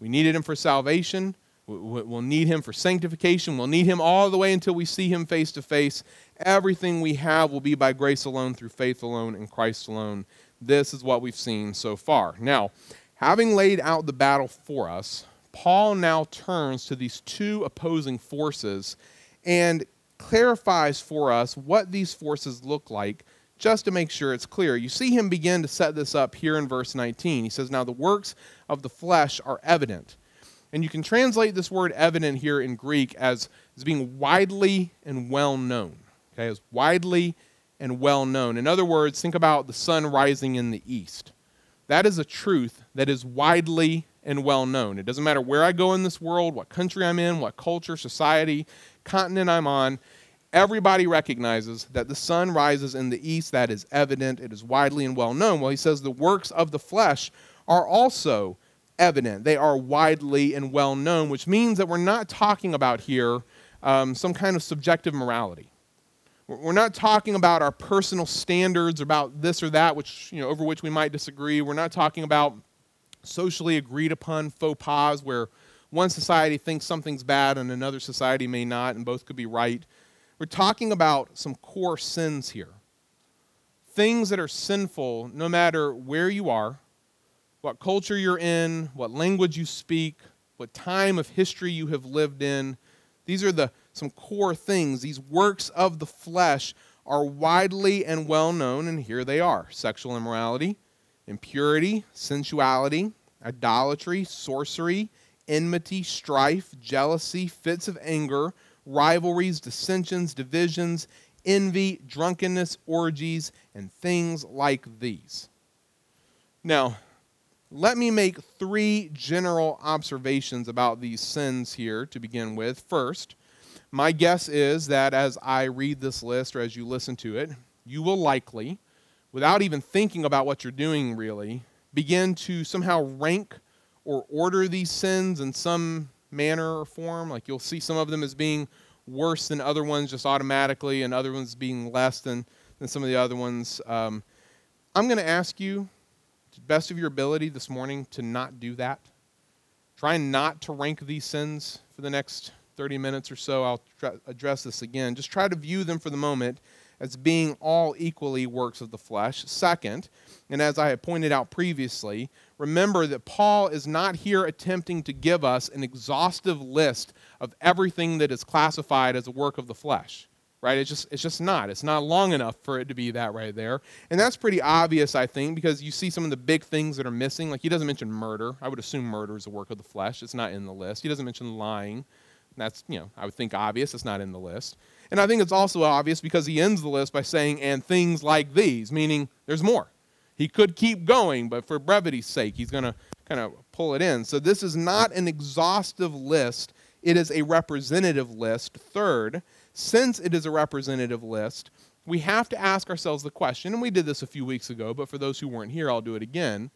We 0.00 0.08
needed 0.08 0.34
Him 0.34 0.42
for 0.42 0.56
salvation. 0.56 1.36
We'll 1.66 2.22
need 2.22 2.48
Him 2.48 2.60
for 2.60 2.72
sanctification. 2.72 3.56
We'll 3.56 3.68
need 3.68 3.86
Him 3.86 4.00
all 4.00 4.28
the 4.30 4.38
way 4.38 4.52
until 4.52 4.74
we 4.74 4.84
see 4.84 5.08
Him 5.08 5.26
face 5.26 5.52
to 5.52 5.62
face. 5.62 6.02
Everything 6.38 7.00
we 7.00 7.14
have 7.14 7.52
will 7.52 7.60
be 7.60 7.76
by 7.76 7.92
grace 7.92 8.24
alone, 8.24 8.54
through 8.54 8.70
faith 8.70 9.02
alone, 9.02 9.34
in 9.34 9.46
Christ 9.46 9.88
alone. 9.88 10.26
This 10.60 10.92
is 10.92 11.04
what 11.04 11.22
we've 11.22 11.36
seen 11.36 11.72
so 11.72 11.96
far. 11.96 12.34
Now, 12.40 12.72
having 13.14 13.54
laid 13.54 13.78
out 13.80 14.06
the 14.06 14.12
battle 14.12 14.48
for 14.48 14.90
us, 14.90 15.24
Paul 15.52 15.94
now 15.94 16.24
turns 16.30 16.86
to 16.86 16.96
these 16.96 17.20
two 17.20 17.64
opposing 17.64 18.18
forces 18.18 18.96
and 19.44 19.84
clarifies 20.18 21.00
for 21.00 21.32
us 21.32 21.56
what 21.56 21.92
these 21.92 22.14
forces 22.14 22.64
look 22.64 22.90
like 22.90 23.24
just 23.58 23.84
to 23.84 23.90
make 23.90 24.10
sure 24.10 24.34
it's 24.34 24.46
clear. 24.46 24.76
You 24.76 24.88
see 24.88 25.10
him 25.10 25.28
begin 25.28 25.62
to 25.62 25.68
set 25.68 25.94
this 25.94 26.14
up 26.14 26.34
here 26.34 26.58
in 26.58 26.66
verse 26.66 26.94
19. 26.94 27.44
He 27.44 27.50
says, 27.50 27.70
Now 27.70 27.84
the 27.84 27.92
works 27.92 28.34
of 28.68 28.82
the 28.82 28.88
flesh 28.88 29.40
are 29.44 29.60
evident. 29.62 30.16
And 30.72 30.82
you 30.82 30.88
can 30.88 31.02
translate 31.02 31.54
this 31.54 31.70
word 31.70 31.92
evident 31.92 32.38
here 32.38 32.60
in 32.60 32.76
Greek 32.76 33.14
as, 33.16 33.48
as 33.76 33.84
being 33.84 34.18
widely 34.18 34.92
and 35.04 35.30
well 35.30 35.56
known. 35.56 35.98
Okay, 36.32 36.48
as 36.48 36.60
widely 36.70 37.36
and 37.78 38.00
well 38.00 38.24
known. 38.24 38.56
In 38.56 38.66
other 38.66 38.84
words, 38.84 39.20
think 39.20 39.34
about 39.34 39.66
the 39.66 39.72
sun 39.72 40.06
rising 40.06 40.54
in 40.54 40.70
the 40.70 40.82
east. 40.86 41.32
That 41.88 42.06
is 42.06 42.18
a 42.18 42.24
truth 42.24 42.82
that 42.94 43.08
is 43.08 43.24
widely 43.24 44.06
and 44.24 44.44
well 44.44 44.66
known. 44.66 44.98
It 44.98 45.06
doesn't 45.06 45.24
matter 45.24 45.40
where 45.40 45.64
I 45.64 45.72
go 45.72 45.94
in 45.94 46.02
this 46.02 46.20
world, 46.20 46.54
what 46.54 46.68
country 46.68 47.04
I'm 47.04 47.18
in, 47.18 47.40
what 47.40 47.56
culture, 47.56 47.96
society, 47.96 48.66
continent 49.04 49.50
I'm 49.50 49.66
on. 49.66 49.98
Everybody 50.52 51.06
recognizes 51.06 51.84
that 51.92 52.08
the 52.08 52.14
sun 52.14 52.50
rises 52.50 52.94
in 52.94 53.10
the 53.10 53.28
east. 53.28 53.52
That 53.52 53.70
is 53.70 53.86
evident. 53.90 54.38
It 54.38 54.52
is 54.52 54.62
widely 54.62 55.04
and 55.04 55.16
well 55.16 55.34
known. 55.34 55.60
Well, 55.60 55.70
he 55.70 55.76
says 55.76 56.02
the 56.02 56.10
works 56.10 56.50
of 56.50 56.70
the 56.70 56.78
flesh 56.78 57.30
are 57.66 57.86
also 57.86 58.58
evident. 58.98 59.44
They 59.44 59.56
are 59.56 59.76
widely 59.76 60.54
and 60.54 60.72
well 60.72 60.94
known, 60.94 61.30
which 61.30 61.46
means 61.46 61.78
that 61.78 61.88
we're 61.88 61.96
not 61.96 62.28
talking 62.28 62.74
about 62.74 63.00
here 63.00 63.42
um, 63.82 64.14
some 64.14 64.32
kind 64.34 64.54
of 64.54 64.62
subjective 64.62 65.14
morality. 65.14 65.70
We're 66.46 66.72
not 66.72 66.92
talking 66.92 67.34
about 67.34 67.62
our 67.62 67.72
personal 67.72 68.26
standards 68.26 69.00
about 69.00 69.40
this 69.40 69.62
or 69.62 69.70
that, 69.70 69.96
which 69.96 70.30
you 70.32 70.40
know 70.40 70.48
over 70.48 70.64
which 70.64 70.82
we 70.82 70.90
might 70.90 71.12
disagree. 71.12 71.62
We're 71.62 71.72
not 71.72 71.92
talking 71.92 72.24
about 72.24 72.56
socially 73.22 73.76
agreed 73.76 74.12
upon 74.12 74.50
faux 74.50 74.82
pas 74.82 75.22
where 75.22 75.48
one 75.90 76.10
society 76.10 76.58
thinks 76.58 76.84
something's 76.84 77.22
bad 77.22 77.58
and 77.58 77.70
another 77.70 78.00
society 78.00 78.46
may 78.46 78.64
not, 78.64 78.96
and 78.96 79.04
both 79.04 79.26
could 79.26 79.36
be 79.36 79.46
right. 79.46 79.84
We're 80.38 80.46
talking 80.46 80.90
about 80.90 81.30
some 81.34 81.54
core 81.56 81.98
sins 81.98 82.50
here. 82.50 82.74
Things 83.90 84.30
that 84.30 84.40
are 84.40 84.48
sinful 84.48 85.30
no 85.34 85.48
matter 85.48 85.94
where 85.94 86.30
you 86.30 86.48
are, 86.48 86.80
what 87.60 87.78
culture 87.78 88.16
you're 88.16 88.38
in, 88.38 88.90
what 88.94 89.10
language 89.10 89.56
you 89.56 89.66
speak, 89.66 90.16
what 90.56 90.72
time 90.72 91.18
of 91.18 91.28
history 91.28 91.70
you 91.70 91.88
have 91.88 92.04
lived 92.04 92.42
in. 92.42 92.76
These 93.26 93.44
are 93.44 93.52
the 93.52 93.70
some 93.92 94.10
core 94.10 94.54
things. 94.54 95.02
These 95.02 95.20
works 95.20 95.68
of 95.70 95.98
the 95.98 96.06
flesh 96.06 96.74
are 97.04 97.24
widely 97.24 98.04
and 98.04 98.26
well 98.26 98.52
known, 98.52 98.88
and 98.88 99.00
here 99.00 99.24
they 99.24 99.40
are 99.40 99.66
sexual 99.70 100.16
immorality, 100.16 100.76
impurity, 101.26 102.04
sensuality, 102.12 103.12
idolatry, 103.44 104.24
sorcery, 104.24 105.08
enmity, 105.48 106.02
strife, 106.02 106.74
jealousy, 106.80 107.46
fits 107.46 107.88
of 107.88 107.98
anger, 108.02 108.54
rivalries, 108.86 109.60
dissensions, 109.60 110.34
divisions, 110.34 111.08
envy, 111.44 112.00
drunkenness, 112.06 112.78
orgies, 112.86 113.52
and 113.74 113.92
things 113.92 114.44
like 114.44 114.86
these. 115.00 115.48
Now, 116.64 116.96
let 117.70 117.96
me 117.96 118.10
make 118.10 118.40
three 118.58 119.10
general 119.12 119.80
observations 119.82 120.68
about 120.68 121.00
these 121.00 121.20
sins 121.20 121.72
here 121.72 122.06
to 122.06 122.20
begin 122.20 122.54
with. 122.54 122.80
First, 122.80 123.34
my 123.90 124.12
guess 124.12 124.48
is 124.48 124.86
that 124.88 125.14
as 125.14 125.38
I 125.42 125.64
read 125.64 126.00
this 126.00 126.22
list 126.22 126.54
or 126.54 126.60
as 126.60 126.76
you 126.76 126.86
listen 126.86 127.16
to 127.16 127.36
it, 127.36 127.50
you 127.84 128.02
will 128.02 128.18
likely 128.18 128.78
without 129.32 129.62
even 129.62 129.80
thinking 129.80 130.24
about 130.24 130.46
what 130.46 130.62
you're 130.62 130.70
doing 130.70 131.16
really, 131.16 131.62
begin 131.94 132.34
to 132.34 132.64
somehow 132.64 133.02
rank 133.18 133.56
or 134.04 134.24
order 134.28 134.68
these 134.68 134.90
sins 134.90 135.40
in 135.40 135.52
some 135.52 136.08
manner 136.30 136.78
or 136.78 136.84
form. 136.84 137.30
Like 137.30 137.48
you'll 137.48 137.58
see 137.58 137.80
some 137.80 137.96
of 137.96 138.08
them 138.08 138.22
as 138.22 138.34
being 138.34 138.68
worse 139.06 139.48
than 139.48 139.60
other 139.60 139.84
ones 139.84 140.10
just 140.10 140.26
automatically, 140.26 141.02
and 141.02 141.12
other 141.12 141.32
ones 141.32 141.54
being 141.54 141.90
less 141.92 142.20
than, 142.20 142.46
than 142.78 142.88
some 142.88 143.02
of 143.02 143.08
the 143.08 143.16
other 143.16 143.36
ones. 143.36 143.80
Um, 143.86 144.22
I'm 144.94 145.06
going 145.06 145.18
to 145.18 145.28
ask 145.28 145.58
you, 145.58 145.88
to 146.52 146.60
best 146.60 146.90
of 146.90 146.98
your 146.98 147.08
ability 147.08 147.48
this 147.48 147.70
morning, 147.70 148.06
to 148.10 148.22
not 148.22 148.60
do 148.60 148.74
that. 148.74 149.00
Try 149.96 150.18
not 150.18 150.60
to 150.62 150.72
rank 150.72 151.00
these 151.00 151.24
sins 151.24 151.80
for 151.94 152.02
the 152.02 152.10
next 152.10 152.52
30 152.76 152.98
minutes 152.98 153.30
or 153.30 153.36
so. 153.36 153.64
I'll 153.64 153.80
address 154.26 154.62
this 154.62 154.82
again. 154.82 155.14
Just 155.14 155.30
try 155.30 155.48
to 155.48 155.56
view 155.56 155.84
them 155.84 155.98
for 155.98 156.10
the 156.10 156.16
moment 156.16 156.58
as 157.02 157.16
being 157.16 157.56
all 157.60 157.94
equally 157.98 158.46
works 158.46 158.80
of 158.80 158.92
the 158.92 158.96
flesh. 158.96 159.44
Second, 159.44 160.08
and 160.48 160.62
as 160.62 160.78
I 160.78 160.88
had 160.88 161.02
pointed 161.02 161.32
out 161.32 161.50
previously, 161.50 162.30
remember 162.58 163.08
that 163.08 163.24
Paul 163.24 163.66
is 163.66 163.88
not 163.88 164.14
here 164.14 164.44
attempting 164.44 165.02
to 165.02 165.12
give 165.12 165.44
us 165.44 165.68
an 165.68 165.82
exhaustive 165.82 166.62
list 166.62 167.12
of 167.40 167.54
everything 167.60 168.18
that 168.18 168.30
is 168.30 168.44
classified 168.44 169.16
as 169.16 169.26
a 169.26 169.32
work 169.32 169.58
of 169.58 169.66
the 169.66 169.74
flesh. 169.74 170.28
Right? 170.62 170.78
It's 170.78 170.88
just 170.88 171.08
it's 171.10 171.20
just 171.20 171.40
not. 171.40 171.70
It's 171.70 171.82
not 171.82 172.04
long 172.04 172.32
enough 172.32 172.54
for 172.62 172.78
it 172.78 172.86
to 172.86 172.94
be 172.94 173.10
that 173.10 173.34
right 173.34 173.52
there. 173.52 173.80
And 174.10 174.20
that's 174.20 174.36
pretty 174.36 174.62
obvious, 174.62 175.16
I 175.16 175.26
think, 175.26 175.56
because 175.56 175.82
you 175.82 175.90
see 175.90 176.08
some 176.08 176.22
of 176.22 176.30
the 176.30 176.36
big 176.36 176.62
things 176.62 176.96
that 176.98 177.06
are 177.06 177.10
missing. 177.10 177.50
Like 177.50 177.62
he 177.62 177.68
doesn't 177.68 177.86
mention 177.86 178.12
murder. 178.12 178.54
I 178.62 178.68
would 178.68 178.78
assume 178.78 179.04
murder 179.04 179.36
is 179.36 179.48
a 179.48 179.50
work 179.50 179.72
of 179.72 179.78
the 179.78 179.82
flesh. 179.82 180.22
It's 180.22 180.34
not 180.34 180.52
in 180.52 180.64
the 180.64 180.72
list. 180.72 181.02
He 181.02 181.08
doesn't 181.08 181.24
mention 181.24 181.58
lying. 181.58 182.04
That's, 182.56 182.84
you 182.88 182.98
know, 182.98 183.10
I 183.16 183.24
would 183.24 183.34
think 183.34 183.54
obvious. 183.54 183.94
It's 183.94 184.04
not 184.04 184.20
in 184.20 184.32
the 184.32 184.38
list. 184.38 184.76
And 185.10 185.20
I 185.20 185.26
think 185.26 185.42
it's 185.42 185.52
also 185.52 185.82
obvious 185.82 186.20
because 186.20 186.46
he 186.46 186.60
ends 186.60 186.82
the 186.82 186.88
list 186.88 187.12
by 187.12 187.22
saying, 187.22 187.60
and 187.60 187.84
things 187.84 188.22
like 188.22 188.54
these, 188.54 188.92
meaning 188.92 189.28
there's 189.46 189.62
more. 189.62 189.92
He 190.36 190.48
could 190.48 190.76
keep 190.76 191.04
going, 191.04 191.48
but 191.48 191.66
for 191.66 191.78
brevity's 191.78 192.26
sake, 192.26 192.56
he's 192.56 192.70
going 192.70 192.84
to 192.84 192.94
kind 193.28 193.40
of 193.40 193.52
pull 193.72 193.94
it 193.94 194.02
in. 194.02 194.24
So 194.24 194.38
this 194.38 194.62
is 194.62 194.76
not 194.76 195.12
an 195.12 195.28
exhaustive 195.28 196.14
list, 196.14 196.72
it 197.02 197.16
is 197.16 197.30
a 197.30 197.42
representative 197.42 198.30
list. 198.30 198.76
Third, 198.76 199.42
since 199.72 200.18
it 200.20 200.34
is 200.34 200.46
a 200.46 200.50
representative 200.50 201.22
list, 201.22 201.70
we 202.06 202.18
have 202.20 202.48
to 202.48 202.60
ask 202.60 202.90
ourselves 202.90 203.22
the 203.22 203.30
question, 203.30 203.72
and 203.72 203.82
we 203.82 203.90
did 203.90 204.06
this 204.06 204.22
a 204.22 204.26
few 204.26 204.44
weeks 204.44 204.70
ago, 204.70 204.92
but 204.92 205.08
for 205.08 205.18
those 205.18 205.38
who 205.38 205.48
weren't 205.48 205.72
here, 205.72 205.90
I'll 205.90 206.00
do 206.00 206.16
it 206.16 206.22
again. 206.22 206.70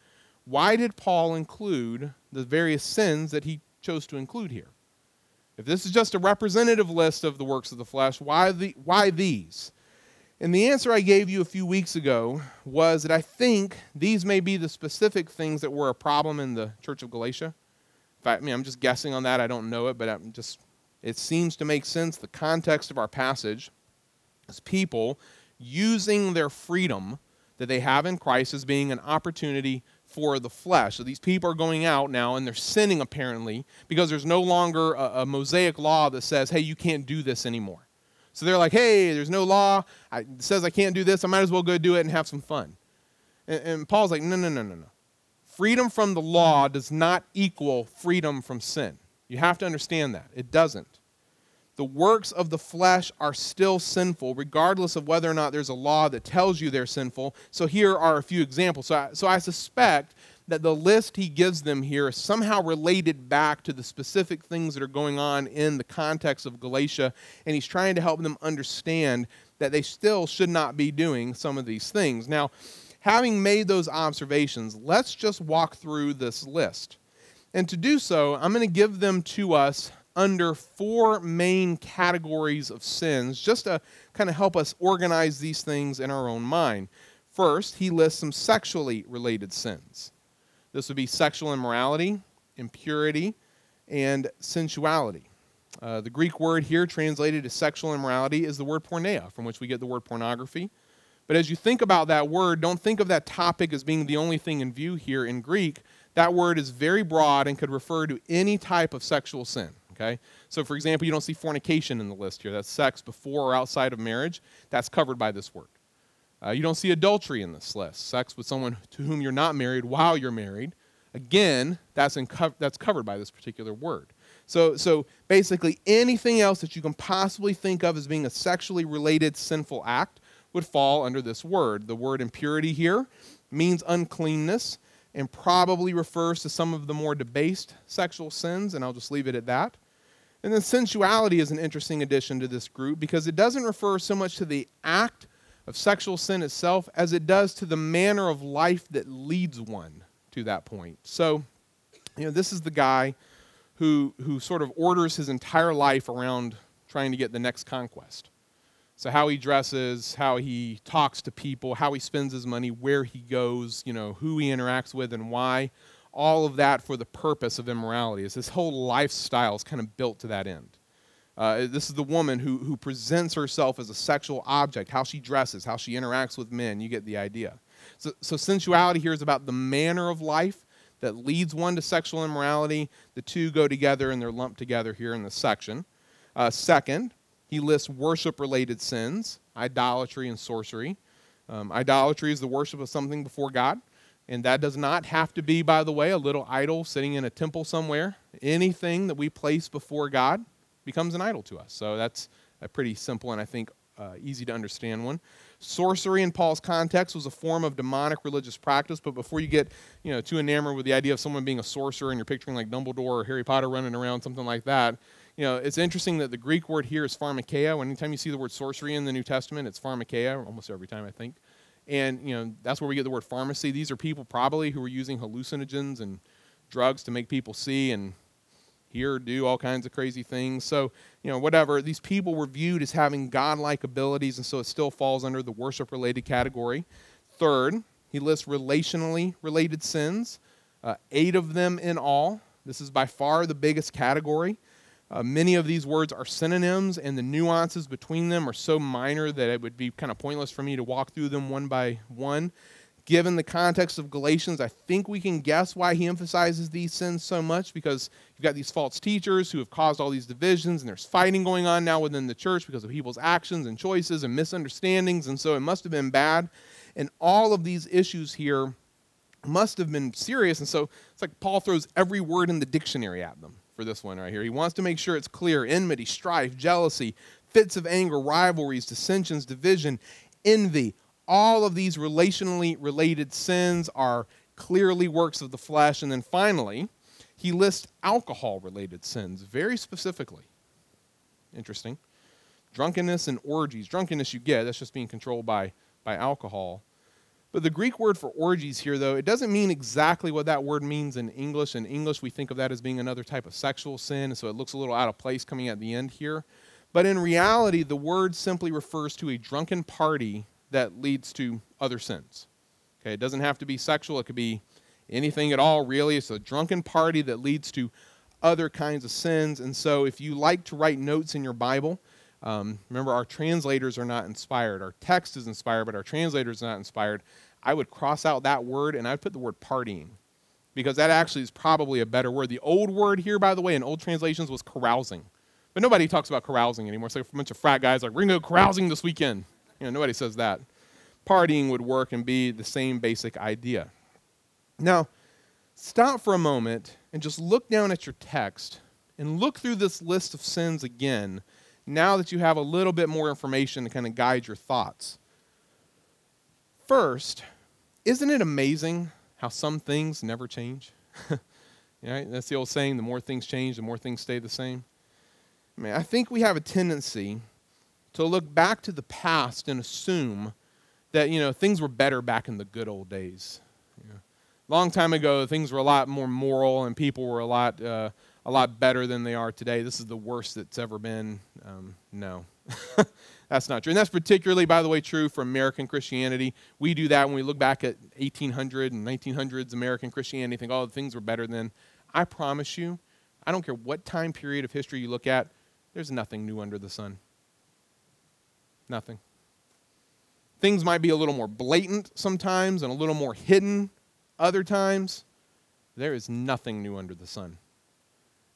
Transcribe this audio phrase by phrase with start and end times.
[0.44, 4.68] Why did Paul include the various sins that he chose to include here?
[5.58, 8.74] If this is just a representative list of the works of the flesh, why, the,
[8.84, 9.72] why these?
[10.38, 14.26] And the answer I gave you a few weeks ago was that I think these
[14.26, 17.46] may be the specific things that were a problem in the church of Galatia.
[17.46, 19.40] In fact, I mean, I'm just guessing on that.
[19.40, 20.60] I don't know it, but I'm just,
[21.02, 22.18] it seems to make sense.
[22.18, 23.70] The context of our passage
[24.50, 25.18] is people
[25.58, 27.18] using their freedom
[27.56, 29.82] that they have in Christ as being an opportunity
[30.16, 30.96] for the flesh.
[30.96, 34.94] So these people are going out now and they're sinning apparently because there's no longer
[34.94, 37.86] a, a Mosaic law that says, hey, you can't do this anymore.
[38.32, 39.84] So they're like, hey, there's no law.
[40.10, 41.22] I, it says I can't do this.
[41.22, 42.78] I might as well go do it and have some fun.
[43.46, 44.90] And, and Paul's like, no, no, no, no, no.
[45.44, 48.98] Freedom from the law does not equal freedom from sin.
[49.28, 50.30] You have to understand that.
[50.34, 50.98] It doesn't
[51.76, 55.74] the works of the flesh are still sinful, regardless of whether or not there's a
[55.74, 57.36] law that tells you they're sinful.
[57.50, 58.86] So here are a few examples.
[58.86, 60.14] So I, so I suspect
[60.48, 64.74] that the list he gives them here is somehow related back to the specific things
[64.74, 67.12] that are going on in the context of Galatia,
[67.44, 69.26] and he's trying to help them understand
[69.58, 72.28] that they still should not be doing some of these things.
[72.28, 72.50] Now,
[73.00, 76.98] having made those observations, let's just walk through this list.
[77.52, 82.70] And to do so, I'm going to give them to us under four main categories
[82.70, 83.80] of sins, just to
[84.14, 86.88] kind of help us organize these things in our own mind.
[87.30, 90.12] First, he lists some sexually related sins.
[90.72, 92.20] This would be sexual immorality,
[92.56, 93.34] impurity,
[93.88, 95.28] and sensuality.
[95.82, 99.60] Uh, the Greek word here translated as sexual immorality is the word porneia, from which
[99.60, 100.70] we get the word pornography.
[101.26, 104.16] But as you think about that word, don't think of that topic as being the
[104.16, 105.80] only thing in view here in Greek.
[106.14, 109.70] That word is very broad and could refer to any type of sexual sin.
[109.96, 110.18] Okay?
[110.48, 112.52] So, for example, you don't see fornication in the list here.
[112.52, 114.42] That's sex before or outside of marriage.
[114.70, 115.68] That's covered by this word.
[116.44, 118.08] Uh, you don't see adultery in this list.
[118.08, 120.74] Sex with someone to whom you're not married while you're married.
[121.14, 124.12] Again, that's, co- that's covered by this particular word.
[124.44, 128.84] So, so basically, anything else that you can possibly think of as being a sexually
[128.84, 130.20] related sinful act
[130.52, 131.86] would fall under this word.
[131.86, 133.06] The word impurity here
[133.50, 134.78] means uncleanness
[135.14, 139.26] and probably refers to some of the more debased sexual sins, and I'll just leave
[139.26, 139.78] it at that.
[140.46, 144.14] And then sensuality is an interesting addition to this group because it doesn't refer so
[144.14, 145.26] much to the act
[145.66, 150.04] of sexual sin itself as it does to the manner of life that leads one
[150.30, 151.00] to that point.
[151.02, 151.42] So,
[152.16, 153.16] you know, this is the guy
[153.74, 156.54] who, who sort of orders his entire life around
[156.86, 158.30] trying to get the next conquest.
[158.94, 163.02] So, how he dresses, how he talks to people, how he spends his money, where
[163.02, 165.72] he goes, you know, who he interacts with, and why
[166.16, 168.24] all of that for the purpose of immorality.
[168.24, 170.78] Is this whole lifestyle is kind of built to that end.
[171.36, 175.20] Uh, this is the woman who, who presents herself as a sexual object, how she
[175.20, 176.80] dresses, how she interacts with men.
[176.80, 177.58] You get the idea.
[177.98, 180.66] So, so sensuality here is about the manner of life
[181.00, 182.88] that leads one to sexual immorality.
[183.14, 185.84] The two go together and they're lumped together here in this section.
[186.34, 187.12] Uh, second,
[187.48, 190.96] he lists worship related sins, idolatry and sorcery.
[191.50, 193.78] Um, idolatry is the worship of something before God.
[194.28, 197.24] And that does not have to be, by the way, a little idol sitting in
[197.24, 198.16] a temple somewhere.
[198.42, 200.44] Anything that we place before God
[200.84, 201.72] becomes an idol to us.
[201.72, 202.28] So that's
[202.60, 205.20] a pretty simple and I think uh, easy to understand one.
[205.58, 209.72] Sorcery in Paul's context was a form of demonic religious practice, but before you get
[210.02, 212.54] you know too enamored with the idea of someone being a sorcerer and you're picturing
[212.54, 214.98] like Dumbledore or Harry Potter running around, something like that,
[215.36, 217.80] you know, it's interesting that the Greek word here is pharmakeia.
[217.80, 221.06] Anytime you see the word sorcery in the New Testament, it's pharmakeia, almost every time
[221.06, 221.36] I think.
[221.88, 223.70] And you know that's where we get the word pharmacy.
[223.70, 226.18] These are people probably who were using hallucinogens and
[226.68, 227.92] drugs to make people see.
[227.92, 228.14] And
[228.96, 230.64] hear, do all kinds of crazy things.
[230.64, 230.90] So,
[231.22, 231.82] you know, whatever.
[231.82, 235.52] These people were viewed as having godlike abilities, and so it still falls under the
[235.52, 236.84] worship related category.
[237.38, 240.38] Third, he lists relationally related sins,
[240.82, 242.40] uh, eight of them in all.
[242.64, 244.56] This is by far the biggest category.
[245.10, 249.30] Uh, many of these words are synonyms, and the nuances between them are so minor
[249.30, 252.00] that it would be kind of pointless for me to walk through them one by
[252.08, 252.50] one.
[253.04, 257.22] Given the context of Galatians, I think we can guess why he emphasizes these sins
[257.22, 260.88] so much because you've got these false teachers who have caused all these divisions, and
[260.88, 264.34] there's fighting going on now within the church because of people's actions and choices and
[264.34, 266.48] misunderstandings, and so it must have been bad.
[266.96, 268.74] And all of these issues here
[269.46, 273.22] must have been serious, and so it's like Paul throws every word in the dictionary
[273.22, 274.42] at them for this one right here.
[274.42, 277.14] He wants to make sure it's clear enmity, strife, jealousy,
[277.46, 280.00] fits of anger, rivalries, dissensions, division,
[280.44, 280.94] envy.
[281.28, 286.02] All of these relationally related sins are clearly works of the flesh.
[286.02, 286.88] And then finally,
[287.36, 290.44] he lists alcohol related sins very specifically.
[291.54, 291.98] Interesting.
[292.72, 293.86] Drunkenness and orgies.
[293.86, 296.82] Drunkenness you get, that's just being controlled by, by alcohol.
[297.52, 300.82] But the Greek word for orgies here, though, it doesn't mean exactly what that word
[300.82, 301.74] means in English.
[301.74, 304.56] In English, we think of that as being another type of sexual sin, so it
[304.56, 306.44] looks a little out of place coming at the end here.
[306.92, 311.98] But in reality, the word simply refers to a drunken party that leads to other
[311.98, 312.46] sins.
[313.00, 314.60] Okay, it doesn't have to be sexual, it could be
[315.08, 316.16] anything at all, really.
[316.16, 317.90] It's a drunken party that leads to
[318.42, 319.60] other kinds of sins.
[319.60, 322.00] And so, if you like to write notes in your Bible,
[322.42, 324.82] um, remember our translators are not inspired.
[324.82, 327.22] Our text is inspired, but our translators are not inspired.
[327.62, 330.08] I would cross out that word and I'd put the word partying
[330.74, 332.48] because that actually is probably a better word.
[332.48, 335.24] The old word here, by the way, in old translations was carousing.
[335.74, 337.06] But nobody talks about carousing anymore.
[337.06, 339.44] It's like a bunch of frat guys like, we're going to go carousing this weekend.
[339.80, 340.60] You know, nobody says that.
[341.26, 343.90] Partying would work and be the same basic idea.
[344.78, 345.08] Now,
[345.74, 348.80] stop for a moment and just look down at your text
[349.18, 351.42] and look through this list of sins again
[351.86, 355.18] now that you have a little bit more information to kind of guide your thoughts.
[356.86, 357.44] First,
[358.04, 360.92] isn't it amazing how some things never change?
[362.02, 364.84] That's the old saying the more things change, the more things stay the same.
[365.76, 367.40] I mean, I think we have a tendency
[368.14, 370.54] to look back to the past and assume
[371.12, 373.60] that, you know, things were better back in the good old days.
[374.68, 378.10] Long time ago, things were a lot more moral and people were a lot, uh,
[378.46, 379.82] a lot better than they are today.
[379.82, 381.40] This is the worst that's ever been.
[381.64, 382.44] Um, no.
[383.48, 383.90] That's not true.
[383.90, 386.52] And that's particularly, by the way, true for American Christianity.
[386.80, 390.86] We do that when we look back at 1800 and 1900s American Christianity, think, oh,
[390.86, 391.70] things were better then.
[392.12, 392.98] I promise you,
[393.46, 395.52] I don't care what time period of history you look at,
[395.94, 397.18] there's nothing new under the sun.
[398.88, 399.20] Nothing.
[400.60, 403.90] Things might be a little more blatant sometimes and a little more hidden
[404.40, 405.24] other times.
[405.96, 407.58] There is nothing new under the sun.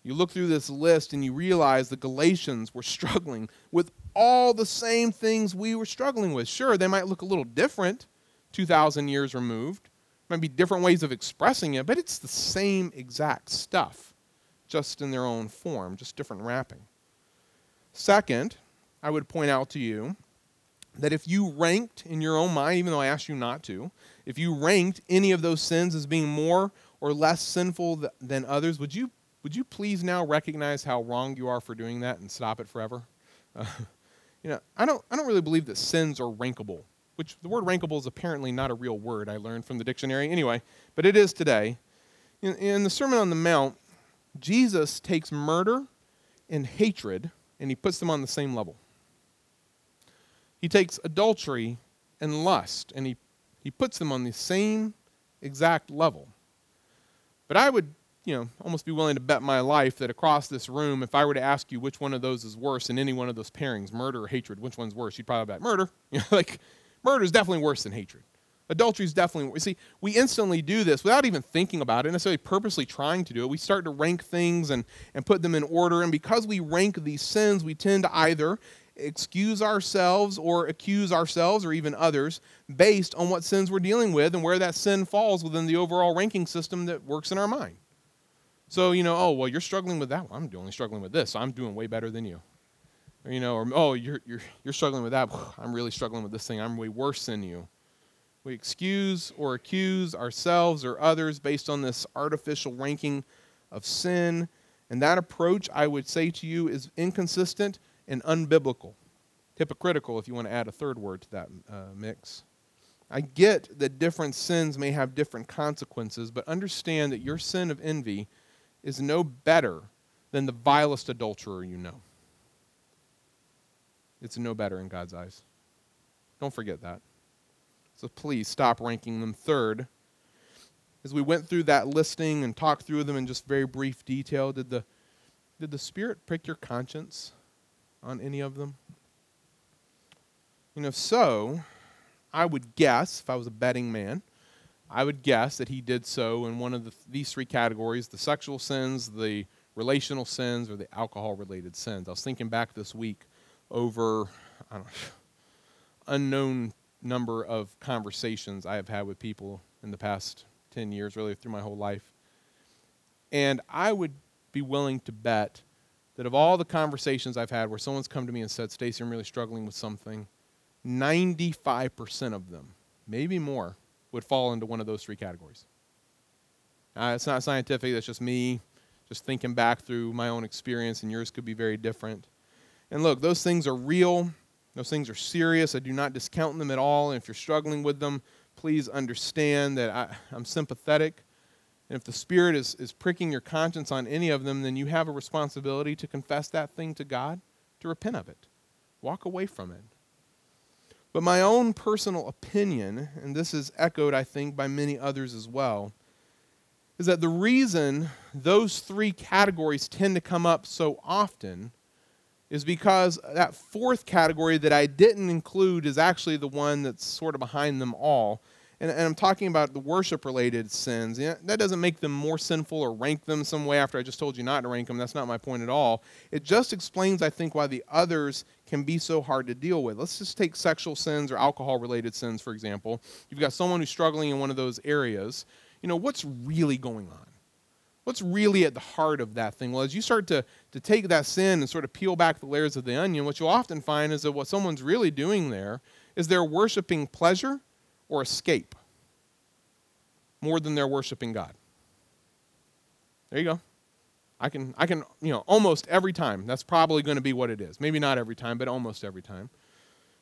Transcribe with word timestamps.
You 0.03 0.15
look 0.15 0.31
through 0.31 0.47
this 0.47 0.71
list 0.71 1.13
and 1.13 1.25
you 1.25 1.33
realize 1.33 1.89
the 1.89 1.97
Galatians 1.97 2.75
were 2.75 2.83
struggling 2.83 3.49
with 3.71 3.93
all 4.15 4.55
the 4.55 4.67
same 4.67 5.13
things 5.13 5.55
we 5.55 5.75
were 5.75 5.87
struggling 5.87 6.33
with. 6.33 6.49
Sure, 6.49 6.77
they 6.77 6.87
might 6.87 7.07
look 7.07 7.23
a 7.23 7.27
little 7.27 7.45
different 7.45 8.07
2,000 8.53 9.09
years 9.09 9.35
removed, 9.35 9.89
might 10.29 10.41
be 10.41 10.49
different 10.49 10.83
ways 10.83 11.03
of 11.03 11.13
expressing 11.13 11.75
it, 11.75 11.87
but 11.87 11.99
it's 11.99 12.19
the 12.19 12.29
same 12.29 12.93
exact 12.95 13.49
stuff, 13.51 14.15
just 14.69 15.03
in 15.03 15.11
their 15.11 15.25
own 15.25 15.49
form, 15.49 15.97
just 15.97 16.17
different 16.17 16.43
wrapping. 16.43 16.81
Second, 17.93 18.57
I 19.03 19.11
would 19.11 19.29
point 19.29 19.51
out 19.51 19.71
to 19.71 19.79
you 19.79 20.17
that 20.99 21.13
if 21.13 21.29
you 21.29 21.51
ranked 21.51 22.05
in 22.07 22.21
your 22.21 22.37
own 22.37 22.53
mind, 22.53 22.79
even 22.79 22.93
though 22.93 23.01
I 23.01 23.07
asked 23.07 23.29
you 23.29 23.35
not 23.37 23.63
to, 23.65 23.91
if 24.27 24.39
you 24.39 24.55
ranked 24.55 25.01
any 25.09 25.33
of 25.33 25.43
those 25.43 25.63
sins 25.63 25.95
as 25.95 26.07
being 26.07 26.29
more 26.29 26.73
or 27.01 27.13
less 27.13 27.41
sinful 27.41 27.99
th- 27.99 28.13
than 28.21 28.45
others, 28.45 28.79
would 28.79 28.95
you, 28.95 29.11
would 29.42 29.57
you 29.57 29.64
please 29.64 30.05
now 30.05 30.24
recognize 30.24 30.85
how 30.85 31.03
wrong 31.03 31.37
you 31.37 31.48
are 31.48 31.61
for 31.61 31.74
doing 31.74 32.00
that 32.00 32.18
and 32.18 32.31
stop 32.31 32.61
it 32.61 32.68
forever? 32.68 33.03
Uh, 33.57 33.64
you 34.42 34.50
know, 34.50 34.61
I 34.76 34.85
don't, 34.85 35.03
I 35.11 35.16
don't 35.16 35.26
really 35.26 35.40
believe 35.40 35.66
that 35.66 35.76
sins 35.76 36.20
are 36.20 36.31
rankable, 36.31 36.83
which 37.16 37.37
the 37.42 37.48
word 37.48 37.64
rankable 37.64 37.98
is 37.98 38.07
apparently 38.07 38.53
not 38.53 38.70
a 38.70 38.74
real 38.74 38.98
word 38.98 39.29
I 39.29 39.37
learned 39.37 39.64
from 39.64 39.79
the 39.79 39.85
dictionary 39.85 40.31
anyway, 40.31 40.62
but 40.94 41.07
it 41.07 41.16
is 41.16 41.33
today. 41.33 41.79
In, 42.42 42.55
in 42.57 42.85
the 42.85 42.90
Sermon 42.90 43.18
on 43.18 43.31
the 43.31 43.37
Mount, 43.37 43.76
Jesus 44.38 45.00
takes 45.00 45.33
murder 45.33 45.85
and 46.48 46.66
hatred 46.66 47.31
and 47.59 47.70
he 47.70 47.76
puts 47.76 47.98
them 47.98 48.11
on 48.11 48.20
the 48.20 48.26
same 48.26 48.55
level. 48.55 48.76
He 50.61 50.68
takes 50.68 51.00
adultery 51.05 51.79
and 52.20 52.44
lust 52.44 52.92
and 52.94 53.07
he, 53.07 53.16
he 53.62 53.70
puts 53.70 53.98
them 53.98 54.12
on 54.12 54.24
the 54.24 54.33
same 54.33 54.94
exact 55.42 55.90
level. 55.90 56.29
But 57.48 57.57
I 57.57 57.70
would 57.70 57.94
you 58.31 58.37
know, 58.37 58.49
almost 58.61 58.85
be 58.85 58.93
willing 58.93 59.16
to 59.16 59.21
bet 59.21 59.43
my 59.43 59.59
life 59.59 59.97
that 59.97 60.09
across 60.09 60.47
this 60.47 60.69
room, 60.69 61.03
if 61.03 61.16
I 61.16 61.25
were 61.25 61.35
to 61.35 61.40
ask 61.40 61.73
you 61.73 61.81
which 61.81 61.99
one 61.99 62.14
of 62.14 62.23
those 62.23 62.45
is 62.45 62.57
worse 62.57 62.88
in 62.88 62.97
any 62.97 63.12
one 63.12 63.29
of 63.29 63.35
those 63.35 63.51
pairings, 63.51 63.93
murder 63.93 64.23
or 64.23 64.29
hatred, 64.29 64.61
which 64.61 64.79
one's 64.79 64.95
worse, 64.95 65.19
you'd 65.19 65.27
probably 65.27 65.53
bet 65.53 65.61
murder. 65.61 65.90
You 66.12 66.21
know, 66.21 66.25
like 66.31 66.61
murder 67.03 67.25
is 67.25 67.33
definitely 67.33 67.62
worse 67.64 67.83
than 67.83 67.90
hatred. 67.90 68.23
Adultery 68.69 69.05
is 69.05 69.12
definitely 69.12 69.51
worse. 69.51 69.64
See, 69.64 69.77
we 70.01 70.12
instantly 70.16 70.62
do 70.62 70.85
this 70.85 71.03
without 71.03 71.25
even 71.25 71.43
thinking 71.43 71.81
about 71.81 72.07
it, 72.07 72.12
necessarily 72.12 72.37
purposely 72.37 72.87
trying 72.87 73.25
to 73.25 73.35
do 73.35 73.43
it. 73.43 73.49
We 73.49 73.59
start 73.59 73.85
to 73.85 73.90
rank 73.90 74.23
things 74.23 74.71
and, 74.71 74.85
and 75.12 75.27
put 75.27 75.43
them 75.43 75.57
in 75.57 75.64
order. 75.64 76.03
And 76.03 76.12
because 76.12 76.47
we 76.47 76.61
rank 76.61 77.03
these 77.03 77.23
sins, 77.23 77.64
we 77.64 77.75
tend 77.75 78.05
to 78.05 78.16
either 78.16 78.61
excuse 78.97 79.61
ourselves 79.61 80.38
or 80.38 80.66
accuse 80.66 81.11
ourselves 81.11 81.64
or 81.64 81.73
even 81.73 81.97
others 81.97 82.40
based 82.77 83.14
on 83.16 83.29
what 83.29 83.43
sins 83.43 83.73
we're 83.73 83.81
dealing 83.81 84.12
with 84.12 84.35
and 84.35 84.45
where 84.45 84.59
that 84.61 84.77
sin 84.77 85.05
falls 85.05 85.43
within 85.43 85.66
the 85.66 85.77
overall 85.77 86.14
ranking 86.14 86.47
system 86.47 86.87
that 86.87 87.05
works 87.05 87.33
in 87.33 87.38
our 87.38 87.49
mind. 87.49 87.77
So, 88.70 88.92
you 88.92 89.02
know, 89.02 89.16
oh, 89.16 89.33
well, 89.33 89.48
you're 89.48 89.61
struggling 89.61 89.98
with 89.98 90.11
that. 90.11 90.30
Well, 90.30 90.38
I'm 90.38 90.48
only 90.56 90.70
struggling 90.70 91.02
with 91.02 91.11
this. 91.11 91.30
So 91.30 91.40
I'm 91.40 91.50
doing 91.50 91.74
way 91.74 91.88
better 91.88 92.09
than 92.09 92.24
you. 92.24 92.40
Or, 93.24 93.33
you 93.33 93.40
know, 93.40 93.56
or, 93.56 93.66
oh, 93.74 93.94
you're, 93.94 94.20
you're, 94.24 94.40
you're 94.62 94.72
struggling 94.72 95.02
with 95.02 95.11
that. 95.11 95.28
I'm 95.59 95.72
really 95.72 95.90
struggling 95.90 96.22
with 96.22 96.30
this 96.30 96.46
thing. 96.46 96.61
I'm 96.61 96.76
way 96.76 96.88
worse 96.88 97.26
than 97.26 97.42
you. 97.42 97.66
We 98.44 98.54
excuse 98.54 99.33
or 99.37 99.54
accuse 99.54 100.14
ourselves 100.14 100.85
or 100.85 101.00
others 101.00 101.40
based 101.40 101.68
on 101.68 101.83
this 101.83 102.06
artificial 102.14 102.72
ranking 102.74 103.24
of 103.72 103.85
sin. 103.85 104.48
And 104.88 105.02
that 105.02 105.18
approach, 105.18 105.68
I 105.74 105.88
would 105.88 106.09
say 106.09 106.30
to 106.30 106.46
you, 106.46 106.68
is 106.68 106.92
inconsistent 106.96 107.80
and 108.06 108.22
unbiblical. 108.22 108.94
Hypocritical, 109.56 110.20
if 110.20 110.28
you 110.28 110.35
want 110.35 110.46
to 110.46 110.52
add 110.54 110.68
a 110.68 110.72
third 110.72 110.96
word 110.96 111.22
to 111.22 111.30
that 111.33 111.48
uh, 111.68 111.87
mix. 111.96 112.44
I 113.11 113.20
get 113.20 113.80
that 113.80 113.98
different 113.98 114.37
sins 114.37 114.78
may 114.78 114.92
have 114.92 115.16
different 115.16 115.48
consequences, 115.48 116.30
but 116.30 116.46
understand 116.46 117.11
that 117.11 117.18
your 117.18 117.37
sin 117.37 117.72
of 117.72 117.80
envy 117.83 118.28
is 118.83 119.01
no 119.01 119.23
better 119.23 119.83
than 120.31 120.47
the 120.47 120.53
vilest 120.53 121.09
adulterer 121.09 121.64
you 121.64 121.77
know. 121.77 122.01
It's 124.23 124.38
no 124.38 124.55
better 124.55 124.81
in 124.81 124.88
God's 124.88 125.14
eyes. 125.14 125.43
Don't 126.40 126.55
forget 126.55 126.83
that. 126.83 127.01
So 127.97 128.09
please 128.09 128.49
stop 128.49 128.81
ranking 128.81 129.21
them 129.21 129.33
third. 129.33 129.87
As 131.05 131.14
we 131.14 131.23
went 131.23 131.49
through 131.49 131.64
that 131.64 131.87
listing 131.87 132.45
and 132.45 132.57
talked 132.57 132.83
through 132.83 133.05
them 133.05 133.16
in 133.16 133.27
just 133.27 133.47
very 133.47 133.66
brief 133.66 134.05
detail, 134.05 134.53
did 134.53 134.71
the, 134.71 134.85
did 135.59 135.71
the 135.71 135.79
Spirit 135.79 136.27
prick 136.27 136.47
your 136.47 136.57
conscience 136.57 137.33
on 138.03 138.21
any 138.21 138.40
of 138.40 138.57
them? 138.57 138.77
And 140.77 140.87
if 140.87 140.95
so, 140.95 141.61
I 142.33 142.47
would 142.47 142.75
guess, 142.75 143.21
if 143.21 143.29
I 143.29 143.37
was 143.37 143.47
a 143.47 143.51
betting 143.51 143.90
man, 143.90 144.23
I 144.92 145.05
would 145.05 145.22
guess 145.22 145.57
that 145.59 145.68
he 145.68 145.81
did 145.81 146.05
so 146.05 146.46
in 146.46 146.59
one 146.59 146.74
of 146.74 146.85
the, 146.85 146.92
these 147.09 147.33
three 147.33 147.44
categories 147.44 148.09
the 148.09 148.18
sexual 148.18 148.59
sins, 148.59 149.11
the 149.11 149.46
relational 149.76 150.24
sins, 150.24 150.68
or 150.68 150.76
the 150.76 150.92
alcohol 150.92 151.37
related 151.37 151.76
sins. 151.76 152.09
I 152.09 152.11
was 152.11 152.22
thinking 152.22 152.48
back 152.48 152.74
this 152.74 152.94
week 152.94 153.26
over, 153.70 154.29
know, 154.72 154.85
unknown 156.09 156.72
number 157.03 157.44
of 157.44 157.79
conversations 157.79 158.66
I 158.66 158.74
have 158.76 158.88
had 158.88 159.07
with 159.07 159.18
people 159.18 159.62
in 159.83 159.90
the 159.92 159.96
past 159.96 160.44
10 160.72 160.92
years, 160.92 161.16
really 161.16 161.35
through 161.35 161.53
my 161.53 161.61
whole 161.61 161.76
life. 161.76 162.12
And 163.33 163.61
I 163.68 163.92
would 163.92 164.14
be 164.53 164.61
willing 164.61 165.00
to 165.00 165.12
bet 165.12 165.62
that 166.16 166.26
of 166.26 166.35
all 166.35 166.59
the 166.59 166.64
conversations 166.64 167.37
I've 167.37 167.50
had 167.50 167.70
where 167.70 167.79
someone's 167.79 168.09
come 168.09 168.26
to 168.26 168.33
me 168.33 168.42
and 168.42 168.50
said, 168.50 168.72
Stacy, 168.72 169.03
I'm 169.03 169.11
really 169.11 169.24
struggling 169.24 169.64
with 169.64 169.74
something, 169.74 170.26
95% 170.85 172.35
of 172.35 172.50
them, 172.50 172.74
maybe 173.07 173.38
more, 173.38 173.76
would 174.12 174.25
fall 174.25 174.53
into 174.53 174.66
one 174.66 174.81
of 174.81 174.87
those 174.87 175.03
three 175.03 175.16
categories. 175.16 175.66
Uh, 176.96 177.12
it's 177.14 177.27
not 177.27 177.42
scientific, 177.42 177.92
that's 177.92 178.07
just 178.07 178.20
me 178.20 178.61
just 179.11 179.25
thinking 179.25 179.55
back 179.55 179.83
through 179.83 180.12
my 180.12 180.29
own 180.29 180.44
experience, 180.44 181.03
and 181.03 181.11
yours 181.11 181.33
could 181.33 181.44
be 181.44 181.53
very 181.53 181.77
different. 181.77 182.29
And 182.92 183.03
look, 183.03 183.20
those 183.20 183.42
things 183.42 183.66
are 183.66 183.75
real, 183.75 184.31
those 184.77 184.88
things 184.88 185.11
are 185.11 185.16
serious. 185.16 185.75
I 185.75 185.81
do 185.81 185.92
not 185.92 186.12
discount 186.12 186.59
them 186.59 186.70
at 186.70 186.79
all. 186.79 187.11
And 187.11 187.20
if 187.20 187.27
you're 187.27 187.35
struggling 187.35 187.83
with 187.83 187.99
them, 187.99 188.23
please 188.55 188.88
understand 188.88 189.77
that 189.79 189.90
I, 189.90 190.14
am 190.35 190.44
sympathetic. 190.44 191.25
And 191.88 191.96
if 191.96 192.05
the 192.05 192.12
Spirit 192.12 192.55
is, 192.55 192.77
is 192.77 192.92
pricking 192.92 193.33
your 193.33 193.40
conscience 193.40 193.90
on 193.90 194.07
any 194.07 194.31
of 194.31 194.44
them, 194.44 194.62
then 194.62 194.77
you 194.77 194.87
have 194.87 195.09
a 195.09 195.12
responsibility 195.12 195.96
to 195.96 196.07
confess 196.07 196.49
that 196.51 196.70
thing 196.70 196.94
to 196.94 197.05
God, 197.05 197.40
to 197.81 197.88
repent 197.88 198.14
of 198.14 198.29
it, 198.29 198.46
walk 199.03 199.25
away 199.25 199.46
from 199.46 199.73
it. 199.73 199.83
But 201.12 201.23
my 201.23 201.40
own 201.40 201.73
personal 201.73 202.29
opinion, 202.29 203.09
and 203.23 203.35
this 203.35 203.53
is 203.53 203.73
echoed, 203.77 204.14
I 204.14 204.23
think, 204.23 204.55
by 204.55 204.68
many 204.68 204.99
others 204.99 205.35
as 205.35 205.49
well, 205.49 205.92
is 206.99 207.07
that 207.07 207.20
the 207.20 207.29
reason 207.29 208.11
those 208.33 208.79
three 208.79 209.11
categories 209.11 209.88
tend 209.88 210.14
to 210.14 210.20
come 210.20 210.46
up 210.46 210.66
so 210.66 211.01
often 211.03 211.73
is 212.51 212.64
because 212.64 213.18
that 213.35 213.55
fourth 213.55 214.07
category 214.07 214.59
that 214.59 214.73
I 214.73 214.87
didn't 214.87 215.31
include 215.31 215.87
is 215.87 215.99
actually 215.99 216.37
the 216.37 216.49
one 216.49 216.83
that's 216.83 217.05
sort 217.05 217.35
of 217.35 217.38
behind 217.38 217.81
them 217.81 217.94
all. 217.94 218.42
And, 218.81 218.90
and 218.90 219.01
I'm 219.03 219.14
talking 219.14 219.49
about 219.49 219.75
the 219.75 219.81
worship 219.81 220.25
related 220.25 220.71
sins. 220.71 221.19
that 221.19 221.59
doesn't 221.59 221.81
make 221.81 222.01
them 222.01 222.12
more 222.12 222.38
sinful 222.38 222.81
or 222.81 222.95
rank 222.95 223.27
them 223.27 223.45
some 223.45 223.66
way 223.66 223.79
after 223.79 223.99
I 223.99 224.03
just 224.03 224.19
told 224.19 224.37
you 224.37 224.43
not 224.43 224.62
to 224.62 224.69
rank 224.69 224.88
them. 224.88 224.97
That's 224.97 225.14
not 225.14 225.29
my 225.29 225.37
point 225.37 225.62
at 225.62 225.69
all. 225.69 226.03
It 226.31 226.45
just 226.45 226.73
explains, 226.73 227.21
I 227.21 227.29
think, 227.29 227.55
why 227.55 227.66
the 227.66 227.85
others 227.90 228.47
can 228.66 228.83
be 228.83 228.97
so 228.97 229.21
hard 229.21 229.47
to 229.49 229.55
deal 229.55 229.83
with. 229.83 229.99
Let's 229.99 230.19
just 230.19 230.38
take 230.38 230.57
sexual 230.57 230.97
sins 230.97 231.31
or 231.31 231.37
alcohol 231.37 231.79
related 231.79 232.14
sins, 232.14 232.40
for 232.40 232.53
example. 232.53 233.03
You've 233.29 233.40
got 233.40 233.53
someone 233.53 233.81
who's 233.81 233.90
struggling 233.90 234.31
in 234.31 234.38
one 234.38 234.51
of 234.51 234.57
those 234.57 234.81
areas. 234.85 235.45
You 235.83 235.88
know, 235.88 235.97
what's 235.97 236.25
really 236.25 236.79
going 236.79 237.09
on? 237.11 237.27
what's 238.05 238.23
really 238.23 238.64
at 238.64 238.75
the 238.75 238.81
heart 238.81 239.21
of 239.21 239.35
that 239.35 239.55
thing? 239.55 239.71
Well, 239.71 239.83
as 239.83 239.95
you 239.95 240.03
start 240.03 240.27
to, 240.29 240.45
to 240.73 240.81
take 240.81 241.07
that 241.09 241.27
sin 241.27 241.61
and 241.61 241.71
sort 241.71 241.85
of 241.85 241.93
peel 241.93 242.16
back 242.16 242.40
the 242.40 242.47
layers 242.47 242.77
of 242.77 242.85
the 242.85 242.97
onion, 242.97 243.25
what 243.25 243.38
you'll 243.38 243.49
often 243.49 243.81
find 243.81 244.12
is 244.12 244.23
that 244.23 244.33
what 244.33 244.49
someone's 244.49 244.83
really 244.83 245.12
doing 245.12 245.51
there 245.51 245.81
is 246.16 246.27
they're 246.27 246.43
worshiping 246.43 247.07
pleasure 247.07 247.61
or 248.11 248.20
escape 248.20 248.75
more 250.42 250.61
than 250.61 250.75
they're 250.75 250.88
worshiping 250.88 251.33
God. 251.33 251.55
There 253.31 253.38
you 253.38 253.44
go. 253.44 253.61
I 254.38 254.49
can, 254.49 254.75
I 254.77 254.87
can, 254.87 255.05
you 255.23 255.33
know, 255.33 255.44
almost 255.46 255.87
every 255.88 256.12
time. 256.12 256.46
That's 256.46 256.62
probably 256.62 257.03
going 257.03 257.16
to 257.16 257.23
be 257.23 257.33
what 257.33 257.51
it 257.51 257.61
is. 257.61 257.81
Maybe 257.81 257.99
not 257.99 258.18
every 258.18 258.35
time, 258.35 258.59
but 258.59 258.68
almost 258.68 259.05
every 259.05 259.23
time. 259.23 259.49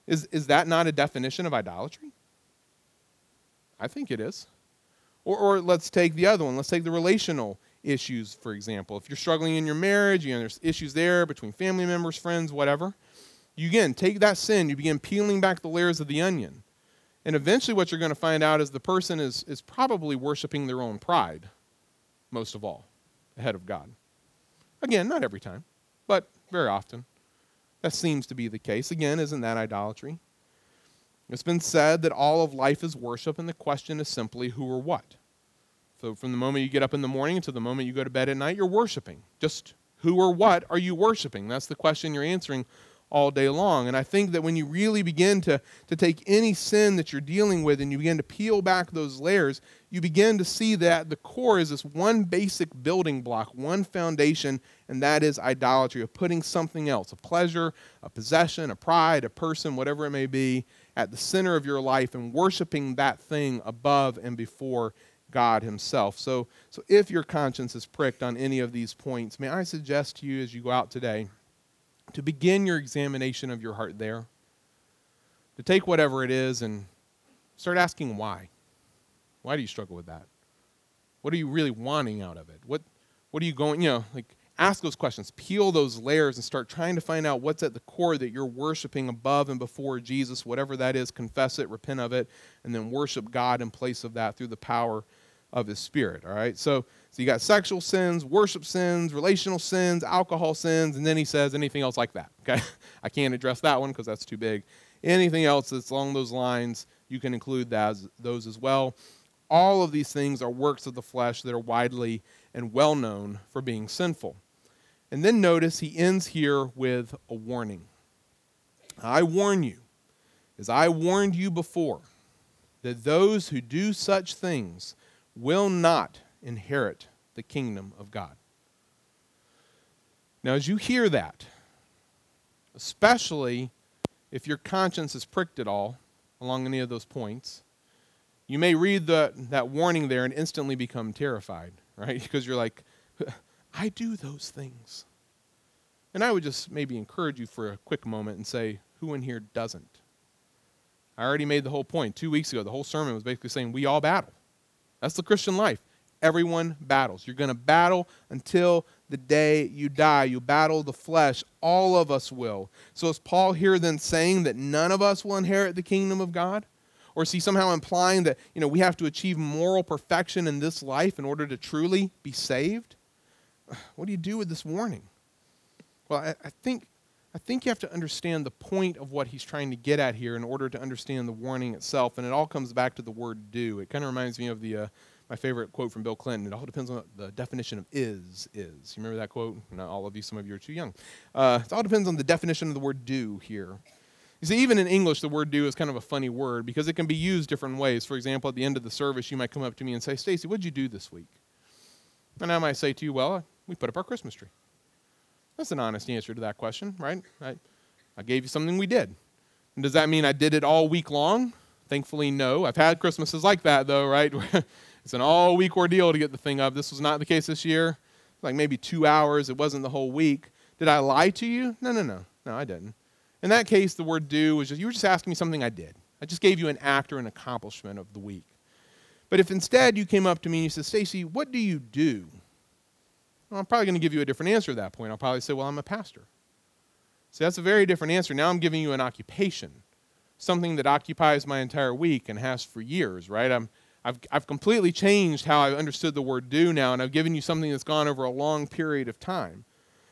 Is, 0.07 0.27
is 0.27 0.47
that 0.49 0.67
not 0.67 0.87
a 0.87 0.93
definition 0.93 1.47
of 1.47 1.55
idolatry? 1.55 2.11
I 3.81 3.89
think 3.89 4.11
it 4.11 4.21
is. 4.21 4.47
Or, 5.25 5.39
or 5.39 5.61
let's 5.61 5.89
take 5.89 6.15
the 6.15 6.27
other 6.27 6.45
one. 6.45 6.57
Let's 6.57 6.69
take 6.69 6.85
the 6.85 6.91
relational 6.91 7.59
issues, 7.85 8.35
for 8.35 8.53
example. 8.55 8.97
If 8.97 9.09
you're 9.09 9.17
struggling 9.17 9.55
in 9.55 9.67
your 9.67 9.77
marriage, 9.77 10.27
you 10.27 10.35
know, 10.35 10.41
there's 10.41 10.59
issues 10.63 10.93
there 10.95 11.25
between 11.25 11.53
family 11.53 11.87
members, 11.87 12.17
friends, 12.17 12.53
whatever. 12.53 12.95
You 13.55 13.69
again 13.69 13.95
take 13.95 14.21
that 14.21 14.37
sin, 14.37 14.69
you 14.69 14.77
begin 14.77 14.99
peeling 14.99 15.41
back 15.41 15.61
the 15.61 15.69
layers 15.69 16.01
of 16.01 16.09
the 16.09 16.21
onion. 16.21 16.63
And 17.29 17.37
eventually, 17.37 17.75
what 17.75 17.93
you're 17.93 17.99
going 17.99 18.09
to 18.09 18.15
find 18.15 18.43
out 18.43 18.59
is 18.59 18.71
the 18.71 18.81
person 18.81 19.21
is, 19.21 19.43
is 19.43 19.61
probably 19.61 20.17
worshiping 20.17 20.67
their 20.67 20.81
own 20.81 20.99
pride, 20.99 21.51
most 22.31 22.55
of 22.55 22.65
all, 22.65 22.89
ahead 23.37 23.55
of 23.55 23.67
God. 23.67 23.91
Again, 24.81 25.09
not 25.09 25.23
every 25.23 25.39
time, 25.39 25.65
but 26.07 26.31
very 26.51 26.69
often. 26.69 27.05
That 27.83 27.93
seems 27.93 28.27
to 28.29 28.35
be 28.35 28.49
the 28.49 28.59
case. 28.59 28.91
Again, 28.91 29.21
isn't 29.21 29.43
that 29.43 29.59
idolatry? 29.59 30.21
It's 31.29 31.43
been 31.43 31.61
said 31.61 32.01
that 32.01 32.13
all 32.13 32.43
of 32.43 32.55
life 32.55 32.83
is 32.83 32.97
worship, 32.97 33.39
and 33.39 33.47
the 33.47 33.53
question 33.53 34.01
is 34.01 34.09
simply 34.09 34.49
who 34.49 34.65
or 34.65 34.81
what. 34.81 35.17
So, 36.01 36.15
from 36.15 36.33
the 36.33 36.39
moment 36.39 36.65
you 36.65 36.71
get 36.71 36.83
up 36.83 36.95
in 36.95 37.03
the 37.03 37.09
morning 37.09 37.37
until 37.37 37.53
the 37.53 37.61
moment 37.61 37.87
you 37.89 37.93
go 37.93 38.05
to 38.05 38.09
bed 38.09 38.31
at 38.31 38.39
night, 38.39 38.57
you're 38.57 38.67
worshiping. 38.67 39.23
Just 39.39 39.75
who 39.97 40.17
or 40.17 40.33
what 40.33 40.65
are 40.71 40.79
you 40.79 40.95
worshiping? 40.95 41.47
That's 41.47 41.67
the 41.67 41.75
question 41.75 42.15
you're 42.15 42.25
answering 42.25 42.65
all 43.11 43.31
day 43.31 43.49
long. 43.49 43.89
And 43.89 43.97
I 43.97 44.03
think 44.03 44.33
that 44.33 44.43
when 44.43 44.57
you 44.57 44.67
really 44.67 45.03
begin 45.03 45.41
to, 45.43 45.61
to 45.87 45.97
take 45.97 46.23
any 46.27 46.53
sin 46.53 46.97
that 46.97 47.13
you're 47.13 47.21
dealing 47.21 47.63
with 47.63 47.81
and 47.81 47.91
you 47.91 47.99
begin 47.99 48.19
to 48.19 48.23
peel 48.23 48.61
back 48.61 48.91
those 48.91 49.21
layers, 49.21 49.61
you 49.91 50.01
begin 50.01 50.37
to 50.39 50.45
see 50.45 50.75
that 50.75 51.09
the 51.09 51.17
core 51.17 51.59
is 51.59 51.71
this 51.71 51.85
one 51.85 52.25
basic 52.25 52.69
building 52.83 53.23
block, 53.23 53.49
one 53.55 53.85
foundation, 53.85 54.61
and 54.89 55.03
that 55.03 55.23
is 55.23 55.39
idolatry, 55.39 56.03
of 56.03 56.13
putting 56.13 56.43
something 56.43 56.89
else, 56.89 57.13
a 57.13 57.17
pleasure, 57.17 57.73
a 58.03 58.11
possession, 58.11 58.71
a 58.71 58.77
pride, 58.77 59.25
a 59.25 59.31
person, 59.31 59.77
whatever 59.77 60.05
it 60.05 60.11
may 60.11 60.27
be, 60.27 60.67
at 60.97 61.11
the 61.11 61.17
center 61.17 61.57
of 61.57 61.65
your 61.65 61.81
life 61.81 62.15
and 62.15 62.35
worshiping 62.35 62.97
that 62.97 63.21
thing 63.21 63.63
above 63.65 64.19
and 64.23 64.37
before 64.37 64.93
God 65.31 65.63
Himself. 65.63 66.19
So, 66.19 66.49
so 66.71 66.83
if 66.89 67.11
your 67.11 67.23
conscience 67.23 67.75
is 67.75 67.87
pricked 67.87 68.23
on 68.23 68.37
any 68.37 68.61
of 68.61 68.73
these 68.73 68.93
points, 68.93 69.41
may 69.41 69.49
I 69.49 69.63
suggest 69.63 70.17
to 70.19 70.27
you 70.27 70.43
as 70.43 70.55
you 70.55 70.63
go 70.63 70.71
out 70.71 70.91
today 70.91 71.29
to 72.13 72.23
begin 72.23 72.67
your 72.67 72.77
examination 72.77 73.51
of 73.51 73.63
your 73.63 73.75
heart 73.75 73.99
there, 73.99 74.27
to 75.57 75.63
take 75.63 75.87
whatever 75.87 76.25
it 76.25 76.31
is 76.31 76.63
and 76.63 76.87
start 77.57 77.79
asking 77.79 78.17
why. 78.17 78.49
Why 79.43 79.57
do 79.57 79.63
you 79.63 79.69
struggle 79.69 79.97
with 79.97 80.07
that? 80.07 80.27
What 81.23 81.35
are 81.35 81.37
you 81.37 81.49
really 81.49 81.71
wanting 81.71 82.23
out 82.23 82.37
of 82.37 82.49
it? 82.49 82.61
What, 82.67 82.83
what 83.31 83.43
are 83.43 83.47
you 83.47 83.53
going, 83.53 83.83
you 83.83 83.89
know, 83.89 84.05
like 84.15 84.37
ask 84.59 84.83
those 84.83 84.97
questions, 84.97 85.31
peel 85.33 85.73
those 85.73 85.99
layers, 85.99 86.37
and 86.37 86.45
start 86.45 86.69
trying 86.69 86.95
to 86.95 87.01
find 87.01 87.27
out 87.27 87.41
what's 87.41 87.63
at 87.63 87.75
the 87.75 87.81
core 87.81 88.19
that 88.19 88.31
you're 88.31 88.47
worshiping 88.47 89.09
above 89.09 89.49
and 89.49 89.59
before 89.59 90.01
Jesus, 90.01 90.45
whatever 90.45 90.77
that 90.77 90.97
is, 90.97 91.11
confess 91.11 91.59
it, 91.59 91.69
repent 91.69 92.01
of 92.01 92.13
it, 92.13 92.29
and 92.65 92.75
then 92.75 92.91
worship 92.91 93.31
God 93.31 93.61
in 93.61 93.71
place 93.71 94.05
of 94.05 94.15
that 94.15 94.37
through 94.37 94.49
the 94.49 94.57
power 94.57 95.05
of 95.53 95.67
His 95.67 95.79
Spirit. 95.79 96.25
All 96.25 96.33
right? 96.33 96.57
So, 96.57 96.85
so 97.11 97.23
you 97.23 97.27
got 97.27 97.41
sexual 97.41 97.81
sins, 97.81 98.25
worship 98.25 98.65
sins, 98.65 99.15
relational 99.15 99.59
sins, 99.59 100.05
alcohol 100.05 100.55
sins, 100.55 100.97
and 100.97 101.07
then 101.07 101.17
he 101.17 101.25
says 101.25 101.55
anything 101.55 101.83
else 101.83 101.97
like 101.97 102.13
that. 102.13 102.31
Okay? 102.43 102.63
I 103.03 103.09
can't 103.09 103.35
address 103.35 103.61
that 103.61 103.81
one 103.81 103.91
because 103.91 104.07
that's 104.07 104.25
too 104.25 104.37
big. 104.37 104.65
Anything 105.03 105.45
else 105.45 105.71
that's 105.71 105.91
along 105.91 106.15
those 106.15 106.33
lines, 106.33 106.87
you 107.09 107.21
can 107.21 107.33
include 107.33 107.71
that, 107.71 107.97
those 108.19 108.47
as 108.47 108.59
well. 108.59 108.97
All 109.51 109.83
of 109.83 109.93
these 109.93 110.13
things 110.13 110.43
are 110.43 110.51
works 110.51 110.87
of 110.87 110.95
the 110.95 111.03
flesh 111.03 111.43
that 111.43 111.55
are 111.55 111.59
widely 111.59 112.23
and 112.53 112.73
well 112.73 112.95
known 112.95 113.41
for 113.51 113.63
being 113.63 113.89
sinful. 113.89 114.37
And 115.11 115.25
then 115.25 115.41
notice 115.41 115.79
he 115.79 115.97
ends 115.97 116.27
here 116.29 116.67
with 116.75 117.15
a 117.31 117.35
warning. 117.35 117.85
I 119.03 119.23
warn 119.23 119.63
you, 119.63 119.79
as 120.59 120.69
I 120.69 120.89
warned 120.89 121.35
you 121.35 121.51
before, 121.51 122.01
that 122.83 123.05
those 123.05 123.49
who 123.49 123.61
do 123.61 123.93
such 123.93 124.35
things 124.35 124.95
will 125.39 125.69
not 125.69 126.21
inherit 126.43 127.09
the 127.35 127.43
kingdom 127.43 127.93
of 127.99 128.11
God. 128.11 128.37
Now, 130.43 130.55
as 130.55 130.69
you 130.69 130.77
hear 130.77 131.09
that, 131.09 131.47
especially 132.75 133.71
if 134.31 134.47
your 134.47 134.57
conscience 134.57 135.15
is 135.15 135.25
pricked 135.25 135.59
at 135.59 135.69
all 135.69 135.99
along 136.41 136.67
any 136.67 136.81
of 136.81 136.89
those 136.89 137.05
points, 137.05 137.63
you 138.47 138.59
may 138.59 138.75
read 138.75 139.07
the, 139.07 139.33
that 139.35 139.69
warning 139.69 140.09
there 140.09 140.25
and 140.25 140.33
instantly 140.33 140.75
become 140.75 141.13
terrified, 141.13 141.75
right? 141.97 142.23
Because 142.23 142.47
you're 142.47 142.57
like, 142.57 142.83
I 143.75 143.91
do 143.91 144.17
those 144.17 144.51
things. 144.55 145.05
And 146.15 146.25
I 146.25 146.33
would 146.33 146.43
just 146.43 146.71
maybe 146.71 146.97
encourage 146.97 147.39
you 147.39 147.47
for 147.47 147.71
a 147.71 147.77
quick 147.79 148.07
moment 148.07 148.39
and 148.39 148.47
say, 148.47 148.81
who 149.01 149.15
in 149.15 149.23
here 149.23 149.41
doesn't? 149.41 150.01
I 151.17 151.25
already 151.25 151.45
made 151.45 151.65
the 151.65 151.71
whole 151.71 151.85
point. 151.85 152.17
Two 152.17 152.31
weeks 152.31 152.53
ago, 152.53 152.63
the 152.63 152.71
whole 152.71 152.85
sermon 152.85 153.15
was 153.15 153.23
basically 153.23 153.51
saying 153.51 153.73
we 153.73 153.87
all 153.87 154.01
battle. 154.01 154.33
That's 155.01 155.15
the 155.15 155.23
Christian 155.23 155.57
life. 155.57 155.81
Everyone 156.21 156.77
battles. 156.81 157.27
You're 157.27 157.37
going 157.37 157.49
to 157.49 157.55
battle 157.55 158.09
until 158.31 158.87
the 159.09 159.17
day 159.17 159.65
you 159.67 159.89
die. 159.89 160.25
You 160.25 160.41
battle 160.41 160.83
the 160.83 160.93
flesh. 160.93 161.45
All 161.61 161.97
of 161.97 162.11
us 162.11 162.33
will. 162.33 162.71
So 162.93 163.09
is 163.09 163.19
Paul 163.19 163.53
here 163.53 163.79
then 163.79 163.99
saying 163.99 164.43
that 164.43 164.57
none 164.57 164.91
of 164.91 165.01
us 165.01 165.25
will 165.25 165.37
inherit 165.37 165.77
the 165.77 165.83
kingdom 165.83 166.21
of 166.21 166.33
God? 166.33 166.67
Or 167.15 167.23
is 167.23 167.33
he 167.33 167.41
somehow 167.41 167.73
implying 167.73 168.25
that 168.25 168.39
you 168.55 168.61
know, 168.61 168.69
we 168.69 168.81
have 168.81 168.97
to 168.99 169.07
achieve 169.07 169.39
moral 169.39 169.85
perfection 169.85 170.47
in 170.47 170.61
this 170.61 170.83
life 170.83 171.19
in 171.19 171.25
order 171.25 171.47
to 171.47 171.57
truly 171.57 172.11
be 172.23 172.33
saved? 172.33 172.97
What 173.97 174.07
do 174.07 174.13
you 174.13 174.19
do 174.19 174.39
with 174.39 174.49
this 174.49 174.65
warning? 174.65 175.03
Well, 176.09 176.21
I, 176.21 176.35
I 176.45 176.51
think 176.63 176.87
I 177.39 177.41
think 177.41 177.65
you 177.65 177.71
have 177.71 177.79
to 177.79 177.93
understand 177.95 178.45
the 178.45 178.51
point 178.51 178.97
of 178.97 179.13
what 179.13 179.29
he's 179.29 179.45
trying 179.45 179.71
to 179.71 179.77
get 179.77 180.01
at 180.01 180.17
here 180.17 180.35
in 180.35 180.43
order 180.43 180.69
to 180.69 180.83
understand 180.83 181.29
the 181.29 181.33
warning 181.33 181.73
itself. 181.73 182.19
And 182.19 182.27
it 182.27 182.33
all 182.33 182.49
comes 182.49 182.73
back 182.73 182.97
to 182.97 183.03
the 183.03 183.13
word 183.13 183.53
do. 183.53 183.79
It 183.79 183.91
kind 183.91 184.03
of 184.03 184.11
reminds 184.11 184.41
me 184.41 184.49
of 184.49 184.61
the, 184.61 184.77
uh, 184.77 184.87
my 185.31 185.37
favorite 185.37 185.71
quote 185.71 185.93
from 185.93 186.03
Bill 186.03 186.17
Clinton. 186.17 186.49
It 186.49 186.53
all 186.53 186.67
depends 186.67 186.91
on 186.91 187.05
the 187.15 187.31
definition 187.31 187.79
of 187.79 187.87
is, 187.93 188.49
is. 188.55 188.97
You 188.97 189.05
remember 189.05 189.19
that 189.19 189.29
quote? 189.29 189.63
Not 189.71 189.89
all 189.89 190.05
of 190.05 190.17
you, 190.17 190.23
some 190.23 190.37
of 190.37 190.49
you 190.49 190.55
are 190.57 190.59
too 190.59 190.73
young. 190.73 190.93
Uh, 191.33 191.61
it 191.65 191.73
all 191.73 191.85
depends 191.85 192.09
on 192.09 192.17
the 192.17 192.25
definition 192.25 192.67
of 192.67 192.75
the 192.75 192.81
word 192.81 193.05
do 193.05 193.39
here. 193.39 193.79
You 194.41 194.49
see, 194.49 194.59
even 194.59 194.77
in 194.77 194.89
English, 194.89 195.21
the 195.21 195.29
word 195.29 195.53
do 195.53 195.69
is 195.69 195.77
kind 195.77 195.91
of 195.91 195.95
a 195.95 196.01
funny 196.01 196.31
word 196.31 196.67
because 196.67 196.89
it 196.89 196.95
can 196.95 197.07
be 197.07 197.15
used 197.15 197.49
different 197.49 197.79
ways. 197.79 198.05
For 198.05 198.17
example, 198.17 198.49
at 198.49 198.57
the 198.57 198.65
end 198.65 198.77
of 198.77 198.83
the 198.83 198.91
service, 198.91 199.31
you 199.31 199.37
might 199.37 199.53
come 199.53 199.63
up 199.63 199.77
to 199.77 199.85
me 199.85 199.93
and 199.93 200.03
say, 200.03 200.17
Stacy, 200.17 200.49
what'd 200.49 200.65
you 200.65 200.73
do 200.73 200.89
this 200.89 201.13
week? 201.13 201.29
And 202.41 202.51
I 202.51 202.59
might 202.59 202.77
say 202.77 202.93
to 202.95 203.05
you, 203.05 203.13
well, 203.13 203.45
we 203.69 203.77
put 203.77 203.89
up 203.89 203.97
our 203.97 204.03
Christmas 204.03 204.35
tree. 204.35 204.49
That's 205.59 205.73
an 205.73 205.81
honest 205.81 206.09
answer 206.09 206.33
to 206.35 206.41
that 206.43 206.57
question, 206.57 206.95
right? 207.01 207.21
I, 207.43 207.57
I 208.17 208.23
gave 208.23 208.45
you 208.45 208.49
something 208.49 208.79
we 208.79 208.87
did. 208.87 209.13
And 209.75 209.83
does 209.83 209.93
that 209.95 210.09
mean 210.09 210.25
I 210.25 210.31
did 210.31 210.55
it 210.55 210.63
all 210.63 210.89
week 210.89 211.11
long? 211.11 211.53
Thankfully, 211.89 212.31
no. 212.31 212.65
I've 212.65 212.77
had 212.77 213.01
Christmases 213.01 213.43
like 213.43 213.63
that, 213.65 213.89
though, 213.89 214.07
right? 214.07 214.33
it's 215.05 215.15
an 215.15 215.21
all 215.21 215.57
week 215.57 215.77
ordeal 215.77 216.13
to 216.13 216.19
get 216.19 216.31
the 216.31 216.39
thing 216.39 216.61
up. 216.61 216.75
This 216.75 216.93
was 216.93 217.01
not 217.01 217.19
the 217.19 217.27
case 217.27 217.47
this 217.47 217.65
year. 217.65 217.99
Like 218.41 218.55
maybe 218.55 218.77
two 218.77 219.05
hours. 219.05 219.51
It 219.51 219.59
wasn't 219.59 219.83
the 219.83 219.89
whole 219.89 220.13
week. 220.13 220.51
Did 220.79 220.87
I 220.87 221.01
lie 221.01 221.31
to 221.31 221.47
you? 221.47 221.77
No, 221.81 221.91
no, 221.91 222.05
no. 222.05 222.25
No, 222.47 222.55
I 222.55 222.65
didn't. 222.65 222.95
In 223.43 223.51
that 223.51 223.67
case, 223.67 223.95
the 223.95 224.05
word 224.05 224.29
do 224.29 224.57
was 224.57 224.69
just, 224.69 224.79
you 224.79 224.87
were 224.87 224.93
just 224.93 225.05
asking 225.05 225.33
me 225.33 225.35
something 225.35 225.65
I 225.65 225.71
did. 225.71 225.97
I 226.23 226.27
just 226.27 226.41
gave 226.41 226.61
you 226.61 226.69
an 226.69 226.79
act 226.81 227.13
or 227.13 227.19
an 227.19 227.27
accomplishment 227.27 227.99
of 227.99 228.13
the 228.13 228.21
week. 228.21 228.45
But 229.29 229.41
if 229.41 229.51
instead 229.51 229.99
you 229.99 230.07
came 230.07 230.27
up 230.27 230.41
to 230.43 230.49
me 230.49 230.59
and 230.59 230.65
you 230.65 230.71
said, 230.71 230.87
Stacy, 230.87 231.25
what 231.25 231.51
do 231.51 231.59
you 231.59 231.81
do? 231.81 232.29
Well, 233.51 233.61
I'm 233.61 233.67
probably 233.67 233.87
going 233.87 233.95
to 233.95 234.01
give 234.01 234.13
you 234.15 234.21
a 234.21 234.25
different 234.25 234.53
answer 234.53 234.73
at 234.73 234.77
that 234.77 234.93
point. 234.93 235.11
I'll 235.11 235.19
probably 235.19 235.41
say, 235.41 235.53
well, 235.55 235.67
I'm 235.67 235.79
a 235.79 235.83
pastor. 235.83 236.27
See, 237.31 237.45
that's 237.45 237.59
a 237.59 237.63
very 237.63 237.87
different 237.87 238.13
answer. 238.13 238.35
Now 238.35 238.51
I'm 238.51 238.59
giving 238.59 238.83
you 238.83 238.93
an 238.93 239.01
occupation, 239.01 239.83
something 240.39 240.77
that 240.77 240.87
occupies 240.87 241.47
my 241.47 241.61
entire 241.61 241.95
week 241.95 242.29
and 242.29 242.39
has 242.39 242.65
for 242.65 242.81
years, 242.81 243.29
right? 243.29 243.51
I'm, 243.51 243.69
I've, 244.05 244.19
I've 244.31 244.47
completely 244.47 244.93
changed 244.93 245.45
how 245.45 245.61
I've 245.61 245.75
understood 245.75 246.15
the 246.15 246.23
word 246.23 246.49
do 246.49 246.73
now, 246.73 246.93
and 246.93 247.03
I've 247.03 247.13
given 247.13 247.35
you 247.35 247.41
something 247.41 247.71
that's 247.71 247.85
gone 247.85 248.09
over 248.09 248.25
a 248.25 248.31
long 248.31 248.67
period 248.67 249.09
of 249.09 249.19
time. 249.19 249.65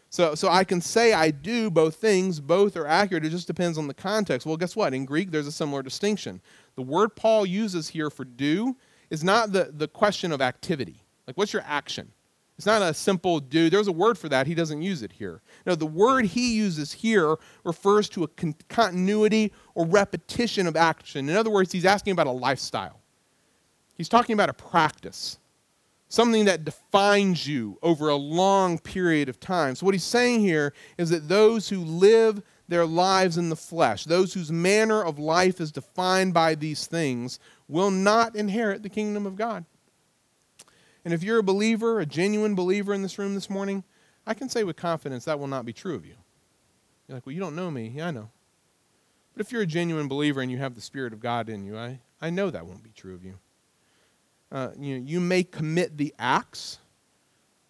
So, 0.08 0.34
so 0.34 0.48
I 0.48 0.64
can 0.64 0.80
say 0.80 1.12
I 1.12 1.30
do 1.30 1.70
both 1.70 1.96
things, 1.96 2.40
both 2.40 2.76
are 2.76 2.86
accurate. 2.86 3.24
It 3.24 3.30
just 3.30 3.46
depends 3.46 3.76
on 3.76 3.86
the 3.86 3.94
context. 3.94 4.46
Well, 4.46 4.56
guess 4.56 4.76
what? 4.76 4.94
In 4.94 5.04
Greek, 5.04 5.30
there's 5.30 5.46
a 5.46 5.52
similar 5.52 5.82
distinction. 5.82 6.40
The 6.74 6.82
word 6.82 7.16
Paul 7.16 7.44
uses 7.44 7.88
here 7.88 8.08
for 8.08 8.24
do 8.24 8.76
is 9.10 9.24
not 9.24 9.52
the, 9.52 9.72
the 9.72 9.88
question 9.88 10.32
of 10.32 10.40
activity. 10.40 11.02
Like, 11.26 11.36
what's 11.36 11.52
your 11.52 11.64
action? 11.66 12.12
It's 12.56 12.66
not 12.66 12.80
a 12.80 12.94
simple 12.94 13.38
do. 13.38 13.68
There's 13.68 13.88
a 13.88 13.92
word 13.92 14.16
for 14.16 14.30
that. 14.30 14.46
He 14.46 14.54
doesn't 14.54 14.80
use 14.80 15.02
it 15.02 15.12
here. 15.12 15.42
No, 15.66 15.74
the 15.74 15.84
word 15.84 16.24
he 16.24 16.54
uses 16.54 16.90
here 16.90 17.36
refers 17.64 18.08
to 18.10 18.24
a 18.24 18.28
con- 18.28 18.54
continuity 18.68 19.52
or 19.74 19.84
repetition 19.86 20.66
of 20.66 20.74
action. 20.74 21.28
In 21.28 21.36
other 21.36 21.50
words, 21.50 21.70
he's 21.70 21.84
asking 21.84 22.12
about 22.12 22.26
a 22.26 22.32
lifestyle. 22.32 23.00
He's 23.94 24.08
talking 24.08 24.32
about 24.32 24.48
a 24.48 24.54
practice, 24.54 25.38
something 26.08 26.46
that 26.46 26.64
defines 26.64 27.46
you 27.46 27.78
over 27.82 28.08
a 28.08 28.16
long 28.16 28.78
period 28.78 29.28
of 29.28 29.38
time. 29.38 29.74
So, 29.74 29.84
what 29.84 29.94
he's 29.94 30.04
saying 30.04 30.40
here 30.40 30.72
is 30.96 31.10
that 31.10 31.28
those 31.28 31.68
who 31.68 31.80
live 31.80 32.42
their 32.68 32.86
lives 32.86 33.36
in 33.36 33.50
the 33.50 33.56
flesh, 33.56 34.04
those 34.04 34.32
whose 34.32 34.50
manner 34.50 35.02
of 35.02 35.18
life 35.18 35.60
is 35.60 35.72
defined 35.72 36.32
by 36.34 36.54
these 36.54 36.86
things, 36.86 37.38
will 37.68 37.90
not 37.90 38.34
inherit 38.34 38.82
the 38.82 38.88
kingdom 38.88 39.26
of 39.26 39.36
God. 39.36 39.64
And 41.06 41.14
if 41.14 41.22
you're 41.22 41.38
a 41.38 41.42
believer, 41.44 42.00
a 42.00 42.04
genuine 42.04 42.56
believer 42.56 42.92
in 42.92 43.02
this 43.02 43.16
room 43.16 43.34
this 43.36 43.48
morning, 43.48 43.84
I 44.26 44.34
can 44.34 44.48
say 44.48 44.64
with 44.64 44.74
confidence 44.74 45.24
that 45.26 45.38
will 45.38 45.46
not 45.46 45.64
be 45.64 45.72
true 45.72 45.94
of 45.94 46.04
you. 46.04 46.16
You're 47.06 47.16
like, 47.16 47.24
well, 47.24 47.32
you 47.32 47.38
don't 47.38 47.54
know 47.54 47.70
me. 47.70 47.92
Yeah, 47.94 48.08
I 48.08 48.10
know. 48.10 48.28
But 49.32 49.46
if 49.46 49.52
you're 49.52 49.62
a 49.62 49.66
genuine 49.66 50.08
believer 50.08 50.40
and 50.40 50.50
you 50.50 50.58
have 50.58 50.74
the 50.74 50.80
Spirit 50.80 51.12
of 51.12 51.20
God 51.20 51.48
in 51.48 51.64
you, 51.64 51.78
I, 51.78 52.00
I 52.20 52.30
know 52.30 52.50
that 52.50 52.66
won't 52.66 52.82
be 52.82 52.90
true 52.90 53.14
of 53.14 53.24
you. 53.24 53.38
Uh, 54.50 54.70
you, 54.76 54.98
know, 54.98 55.04
you 55.06 55.20
may 55.20 55.44
commit 55.44 55.96
the 55.96 56.12
acts, 56.18 56.78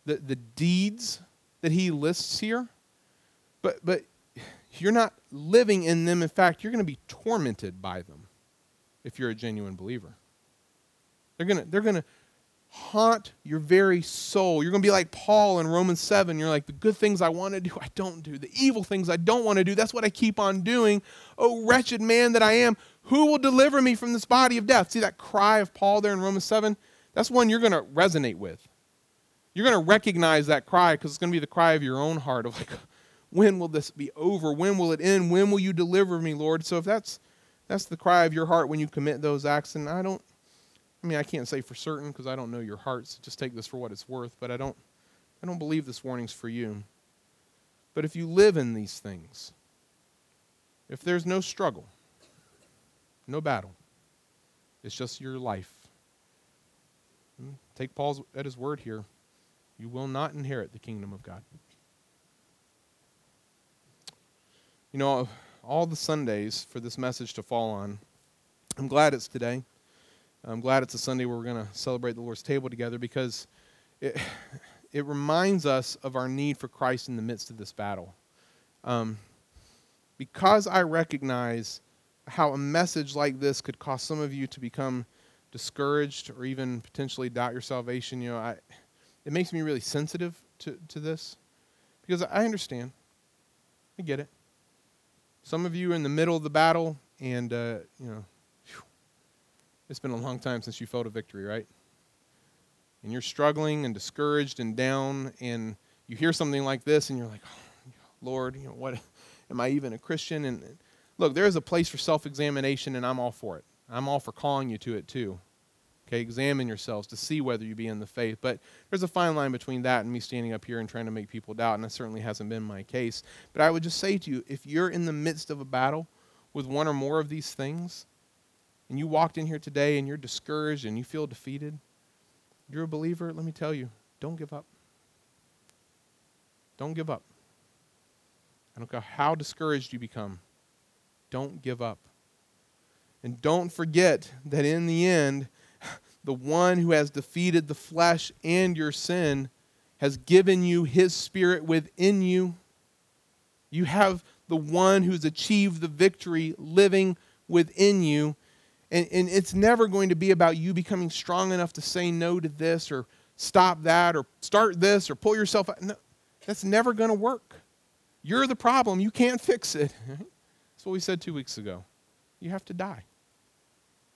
the, 0.06 0.16
the 0.16 0.36
deeds 0.36 1.20
that 1.60 1.72
he 1.72 1.90
lists 1.90 2.40
here, 2.40 2.68
but, 3.60 3.84
but 3.84 4.00
you're 4.78 4.92
not 4.92 5.12
living 5.30 5.82
in 5.84 6.06
them. 6.06 6.22
In 6.22 6.30
fact, 6.30 6.64
you're 6.64 6.72
going 6.72 6.82
to 6.82 6.90
be 6.90 7.00
tormented 7.06 7.82
by 7.82 8.00
them 8.00 8.28
if 9.04 9.18
you're 9.18 9.28
a 9.28 9.34
genuine 9.34 9.76
believer. 9.76 10.14
They're 11.36 11.46
going 11.46 11.58
to, 11.58 11.70
they're 11.70 11.82
going 11.82 11.96
to 11.96 12.04
haunt 12.76 13.32
your 13.42 13.58
very 13.58 14.02
soul. 14.02 14.62
You're 14.62 14.70
going 14.70 14.82
to 14.82 14.86
be 14.86 14.92
like 14.92 15.10
Paul 15.10 15.60
in 15.60 15.66
Romans 15.66 15.98
7. 16.00 16.38
You're 16.38 16.50
like, 16.50 16.66
the 16.66 16.72
good 16.72 16.96
things 16.96 17.22
I 17.22 17.30
want 17.30 17.54
to 17.54 17.60
do, 17.60 17.70
I 17.80 17.88
don't 17.94 18.22
do. 18.22 18.36
The 18.36 18.50
evil 18.52 18.84
things 18.84 19.08
I 19.08 19.16
don't 19.16 19.44
want 19.44 19.56
to 19.56 19.64
do, 19.64 19.74
that's 19.74 19.94
what 19.94 20.04
I 20.04 20.10
keep 20.10 20.38
on 20.38 20.60
doing. 20.60 21.00
Oh, 21.38 21.64
wretched 21.66 22.02
man 22.02 22.32
that 22.34 22.42
I 22.42 22.52
am, 22.52 22.76
who 23.04 23.26
will 23.26 23.38
deliver 23.38 23.80
me 23.80 23.94
from 23.94 24.12
this 24.12 24.26
body 24.26 24.58
of 24.58 24.66
death? 24.66 24.90
See 24.90 25.00
that 25.00 25.16
cry 25.16 25.60
of 25.60 25.72
Paul 25.72 26.00
there 26.02 26.12
in 26.12 26.20
Romans 26.20 26.44
7? 26.44 26.76
That's 27.14 27.30
one 27.30 27.48
you're 27.48 27.60
going 27.60 27.72
to 27.72 27.82
resonate 27.82 28.36
with. 28.36 28.66
You're 29.54 29.66
going 29.66 29.82
to 29.82 29.90
recognize 29.90 30.46
that 30.48 30.66
cry 30.66 30.94
because 30.94 31.12
it's 31.12 31.18
going 31.18 31.30
to 31.30 31.36
be 31.36 31.40
the 31.40 31.46
cry 31.46 31.72
of 31.72 31.82
your 31.82 31.98
own 31.98 32.18
heart 32.18 32.44
of 32.44 32.58
like, 32.58 32.70
when 33.30 33.58
will 33.58 33.68
this 33.68 33.90
be 33.90 34.10
over? 34.14 34.52
When 34.52 34.76
will 34.76 34.92
it 34.92 35.00
end? 35.00 35.30
When 35.30 35.50
will 35.50 35.60
you 35.60 35.72
deliver 35.72 36.20
me, 36.20 36.34
Lord? 36.34 36.64
So 36.66 36.76
if 36.76 36.84
that's 36.84 37.20
that's 37.68 37.86
the 37.86 37.96
cry 37.96 38.26
of 38.26 38.34
your 38.34 38.46
heart 38.46 38.68
when 38.68 38.78
you 38.78 38.86
commit 38.86 39.22
those 39.22 39.44
acts, 39.46 39.74
and 39.74 39.88
I 39.88 40.02
don't 40.02 40.22
I 41.06 41.08
mean, 41.08 41.18
I 41.18 41.22
can't 41.22 41.46
say 41.46 41.60
for 41.60 41.76
certain 41.76 42.08
because 42.08 42.26
I 42.26 42.34
don't 42.34 42.50
know 42.50 42.58
your 42.58 42.78
hearts. 42.78 43.20
Just 43.22 43.38
take 43.38 43.54
this 43.54 43.64
for 43.64 43.76
what 43.76 43.92
it's 43.92 44.08
worth, 44.08 44.34
but 44.40 44.50
I 44.50 44.56
don't 44.56 44.76
I 45.40 45.46
don't 45.46 45.60
believe 45.60 45.86
this 45.86 46.02
warning's 46.02 46.32
for 46.32 46.48
you. 46.48 46.82
But 47.94 48.04
if 48.04 48.16
you 48.16 48.26
live 48.26 48.56
in 48.56 48.74
these 48.74 48.98
things, 48.98 49.52
if 50.88 51.02
there's 51.02 51.24
no 51.24 51.40
struggle, 51.40 51.84
no 53.28 53.40
battle, 53.40 53.70
it's 54.82 54.96
just 54.96 55.20
your 55.20 55.38
life. 55.38 55.72
Hmm, 57.40 57.50
take 57.76 57.94
Paul's 57.94 58.20
at 58.34 58.44
his 58.44 58.56
word 58.56 58.80
here. 58.80 59.04
You 59.78 59.88
will 59.88 60.08
not 60.08 60.34
inherit 60.34 60.72
the 60.72 60.80
kingdom 60.80 61.12
of 61.12 61.22
God. 61.22 61.42
You 64.90 64.98
know, 64.98 65.28
all 65.62 65.86
the 65.86 65.94
Sundays 65.94 66.66
for 66.68 66.80
this 66.80 66.98
message 66.98 67.32
to 67.34 67.44
fall 67.44 67.70
on, 67.70 68.00
I'm 68.76 68.88
glad 68.88 69.14
it's 69.14 69.28
today. 69.28 69.62
I'm 70.48 70.60
glad 70.60 70.84
it's 70.84 70.94
a 70.94 70.98
Sunday 70.98 71.24
where 71.24 71.36
we're 71.36 71.42
going 71.42 71.66
to 71.66 71.68
celebrate 71.72 72.14
the 72.14 72.20
Lord's 72.20 72.42
table 72.42 72.70
together 72.70 72.98
because 72.98 73.48
it, 74.00 74.16
it 74.92 75.04
reminds 75.04 75.66
us 75.66 75.96
of 76.04 76.14
our 76.14 76.28
need 76.28 76.56
for 76.56 76.68
Christ 76.68 77.08
in 77.08 77.16
the 77.16 77.22
midst 77.22 77.50
of 77.50 77.56
this 77.56 77.72
battle. 77.72 78.14
Um, 78.84 79.18
because 80.18 80.68
I 80.68 80.82
recognize 80.82 81.80
how 82.28 82.52
a 82.52 82.58
message 82.58 83.16
like 83.16 83.40
this 83.40 83.60
could 83.60 83.80
cause 83.80 84.02
some 84.02 84.20
of 84.20 84.32
you 84.32 84.46
to 84.46 84.60
become 84.60 85.04
discouraged 85.50 86.30
or 86.30 86.44
even 86.44 86.80
potentially 86.80 87.28
doubt 87.28 87.52
your 87.52 87.60
salvation, 87.60 88.22
you 88.22 88.30
know, 88.30 88.38
I, 88.38 88.56
it 89.24 89.32
makes 89.32 89.52
me 89.52 89.62
really 89.62 89.80
sensitive 89.80 90.40
to, 90.60 90.78
to 90.88 91.00
this 91.00 91.36
because 92.02 92.22
I 92.22 92.44
understand. 92.44 92.92
I 93.98 94.02
get 94.02 94.20
it. 94.20 94.28
Some 95.42 95.66
of 95.66 95.74
you 95.74 95.90
are 95.90 95.94
in 95.94 96.04
the 96.04 96.08
middle 96.08 96.36
of 96.36 96.44
the 96.44 96.50
battle 96.50 96.96
and, 97.18 97.52
uh, 97.52 97.78
you 97.98 98.06
know, 98.06 98.24
it's 99.88 99.98
been 99.98 100.10
a 100.10 100.16
long 100.16 100.38
time 100.38 100.62
since 100.62 100.80
you 100.80 100.86
felt 100.86 101.06
a 101.06 101.10
victory, 101.10 101.44
right? 101.44 101.66
And 103.02 103.12
you're 103.12 103.22
struggling 103.22 103.84
and 103.84 103.94
discouraged 103.94 104.60
and 104.60 104.76
down, 104.76 105.32
and 105.40 105.76
you 106.06 106.16
hear 106.16 106.32
something 106.32 106.64
like 106.64 106.84
this, 106.84 107.10
and 107.10 107.18
you're 107.18 107.28
like, 107.28 107.42
oh, 107.44 107.92
Lord, 108.22 108.56
you 108.56 108.64
know, 108.64 108.74
what? 108.74 108.98
Am 109.50 109.60
I 109.60 109.68
even 109.68 109.92
a 109.92 109.98
Christian? 109.98 110.44
And 110.44 110.76
look, 111.18 111.34
there 111.34 111.46
is 111.46 111.56
a 111.56 111.60
place 111.60 111.88
for 111.88 111.98
self 111.98 112.26
examination, 112.26 112.96
and 112.96 113.06
I'm 113.06 113.20
all 113.20 113.32
for 113.32 113.58
it. 113.58 113.64
I'm 113.88 114.08
all 114.08 114.18
for 114.18 114.32
calling 114.32 114.68
you 114.68 114.78
to 114.78 114.96
it 114.96 115.06
too. 115.06 115.38
Okay, 116.08 116.20
examine 116.20 116.68
yourselves 116.68 117.08
to 117.08 117.16
see 117.16 117.40
whether 117.40 117.64
you 117.64 117.74
be 117.74 117.88
in 117.88 117.98
the 117.98 118.06
faith. 118.06 118.38
But 118.40 118.60
there's 118.90 119.02
a 119.02 119.08
fine 119.08 119.34
line 119.34 119.50
between 119.50 119.82
that 119.82 120.02
and 120.02 120.12
me 120.12 120.20
standing 120.20 120.52
up 120.52 120.64
here 120.64 120.78
and 120.78 120.88
trying 120.88 121.06
to 121.06 121.10
make 121.10 121.28
people 121.28 121.52
doubt, 121.54 121.74
and 121.74 121.84
that 121.84 121.90
certainly 121.90 122.20
hasn't 122.20 122.48
been 122.48 122.62
my 122.62 122.84
case. 122.84 123.24
But 123.52 123.62
I 123.62 123.70
would 123.70 123.82
just 123.82 123.98
say 123.98 124.18
to 124.18 124.30
you 124.30 124.44
if 124.46 124.66
you're 124.66 124.88
in 124.88 125.04
the 125.04 125.12
midst 125.12 125.50
of 125.50 125.60
a 125.60 125.64
battle 125.64 126.06
with 126.52 126.66
one 126.66 126.86
or 126.86 126.94
more 126.94 127.18
of 127.18 127.28
these 127.28 127.54
things, 127.54 128.06
and 128.88 128.98
you 128.98 129.06
walked 129.06 129.38
in 129.38 129.46
here 129.46 129.58
today 129.58 129.98
and 129.98 130.06
you're 130.06 130.16
discouraged 130.16 130.84
and 130.84 130.96
you 130.96 131.04
feel 131.04 131.26
defeated, 131.26 131.78
you're 132.68 132.84
a 132.84 132.88
believer, 132.88 133.32
let 133.32 133.44
me 133.44 133.52
tell 133.52 133.74
you, 133.74 133.90
don't 134.20 134.36
give 134.36 134.52
up. 134.52 134.64
Don't 136.76 136.94
give 136.94 137.10
up. 137.10 137.22
I 138.76 138.80
don't 138.80 138.90
care 138.90 139.00
how 139.00 139.34
discouraged 139.34 139.92
you 139.92 139.98
become. 139.98 140.40
Don't 141.30 141.62
give 141.62 141.80
up. 141.80 141.98
And 143.22 143.40
don't 143.40 143.72
forget 143.72 144.30
that 144.44 144.64
in 144.64 144.86
the 144.86 145.06
end, 145.06 145.48
the 146.24 146.34
one 146.34 146.78
who 146.78 146.92
has 146.92 147.10
defeated 147.10 147.66
the 147.66 147.74
flesh 147.74 148.30
and 148.44 148.76
your 148.76 148.92
sin 148.92 149.48
has 149.98 150.18
given 150.18 150.62
you 150.62 150.84
his 150.84 151.14
spirit 151.14 151.64
within 151.64 152.22
you. 152.22 152.54
You 153.70 153.84
have 153.84 154.22
the 154.48 154.56
one 154.56 155.02
who's 155.02 155.24
achieved 155.24 155.80
the 155.80 155.88
victory 155.88 156.54
living 156.58 157.16
within 157.48 158.02
you. 158.02 158.36
And, 158.90 159.08
and 159.10 159.28
it's 159.28 159.54
never 159.54 159.88
going 159.88 160.10
to 160.10 160.14
be 160.14 160.30
about 160.30 160.56
you 160.56 160.72
becoming 160.72 161.10
strong 161.10 161.52
enough 161.52 161.72
to 161.74 161.80
say 161.80 162.10
no 162.10 162.38
to 162.38 162.48
this 162.48 162.92
or 162.92 163.06
stop 163.36 163.82
that 163.82 164.16
or 164.16 164.26
start 164.40 164.80
this 164.80 165.10
or 165.10 165.14
pull 165.14 165.34
yourself 165.34 165.68
out. 165.68 165.82
No, 165.82 165.96
that's 166.46 166.64
never 166.64 166.92
going 166.92 167.10
to 167.10 167.14
work. 167.14 167.56
You're 168.22 168.46
the 168.46 168.56
problem. 168.56 169.00
You 169.00 169.10
can't 169.10 169.40
fix 169.40 169.74
it. 169.74 169.94
That's 170.08 170.84
what 170.84 170.92
we 170.92 171.00
said 171.00 171.20
two 171.20 171.32
weeks 171.32 171.58
ago. 171.58 171.84
You 172.40 172.50
have 172.50 172.64
to 172.66 172.74
die. 172.74 173.04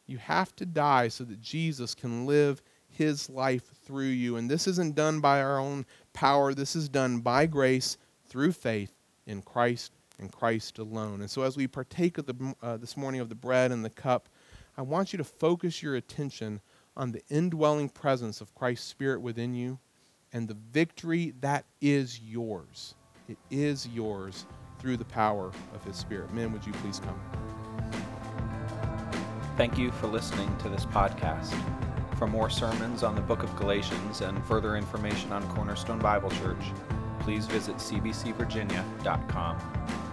You 0.06 0.18
have 0.18 0.54
to 0.56 0.66
die 0.66 1.09
so 1.09 1.22
that 1.24 1.40
Jesus 1.40 1.94
can 1.94 2.26
live 2.26 2.61
his 2.88 3.30
life 3.30 3.70
through 3.85 4.09
you. 4.09 4.37
And 4.37 4.50
this 4.50 4.66
isn't 4.66 4.96
done 4.96 5.20
by 5.20 5.40
our 5.40 5.59
own 5.59 5.87
power, 6.12 6.54
this 6.54 6.74
is 6.74 6.88
done 6.88 7.20
by 7.20 7.46
grace 7.46 7.96
through 8.26 8.52
faith 8.52 8.92
in 9.26 9.42
Christ 9.42 9.92
and 10.18 10.33
Christ 10.33 10.78
alone. 10.78 11.20
And 11.20 11.30
so, 11.30 11.42
as 11.42 11.56
we 11.56 11.66
partake 11.66 12.18
of 12.18 12.26
the, 12.26 12.54
uh, 12.62 12.76
this 12.76 12.96
morning 12.96 13.20
of 13.20 13.28
the 13.28 13.35
bread 13.35 13.72
and 13.72 13.85
the 13.85 13.90
cup, 13.90 14.28
I 14.76 14.83
want 14.83 15.12
you 15.12 15.16
to 15.18 15.24
focus 15.24 15.83
your 15.83 15.96
attention 15.96 16.61
on 16.96 17.12
the 17.12 17.22
indwelling 17.28 17.88
presence 17.88 18.40
of 18.40 18.54
Christ's 18.54 18.87
Spirit 18.87 19.20
within 19.20 19.54
you 19.54 19.78
and 20.33 20.48
the 20.48 20.56
victory 20.72 21.35
that 21.40 21.64
is 21.80 22.20
yours. 22.20 22.94
It 23.28 23.38
is 23.50 23.87
yours 23.88 24.46
through 24.78 24.96
the 24.96 25.04
power 25.04 25.52
of 25.74 25.85
His 25.85 25.96
Spirit. 25.96 26.33
Men, 26.33 26.52
would 26.52 26.66
you 26.66 26.72
please 26.74 27.00
come? 27.00 27.20
Thank 29.56 29.76
you 29.76 29.90
for 29.92 30.06
listening 30.06 30.56
to 30.59 30.68
this 30.68 30.87
podcast. 30.87 31.54
For 32.16 32.26
more 32.26 32.50
sermons 32.50 33.02
on 33.02 33.14
the 33.14 33.20
book 33.20 33.42
of 33.42 33.54
Galatians 33.56 34.20
and 34.20 34.42
further 34.44 34.76
information 34.76 35.33
on 35.33 35.46
Cornerstone 35.48 35.98
Bible 35.98 36.30
Church, 36.30 36.72
please 37.20 37.46
visit 37.46 37.76
cbcvirginia.com. 37.76 40.10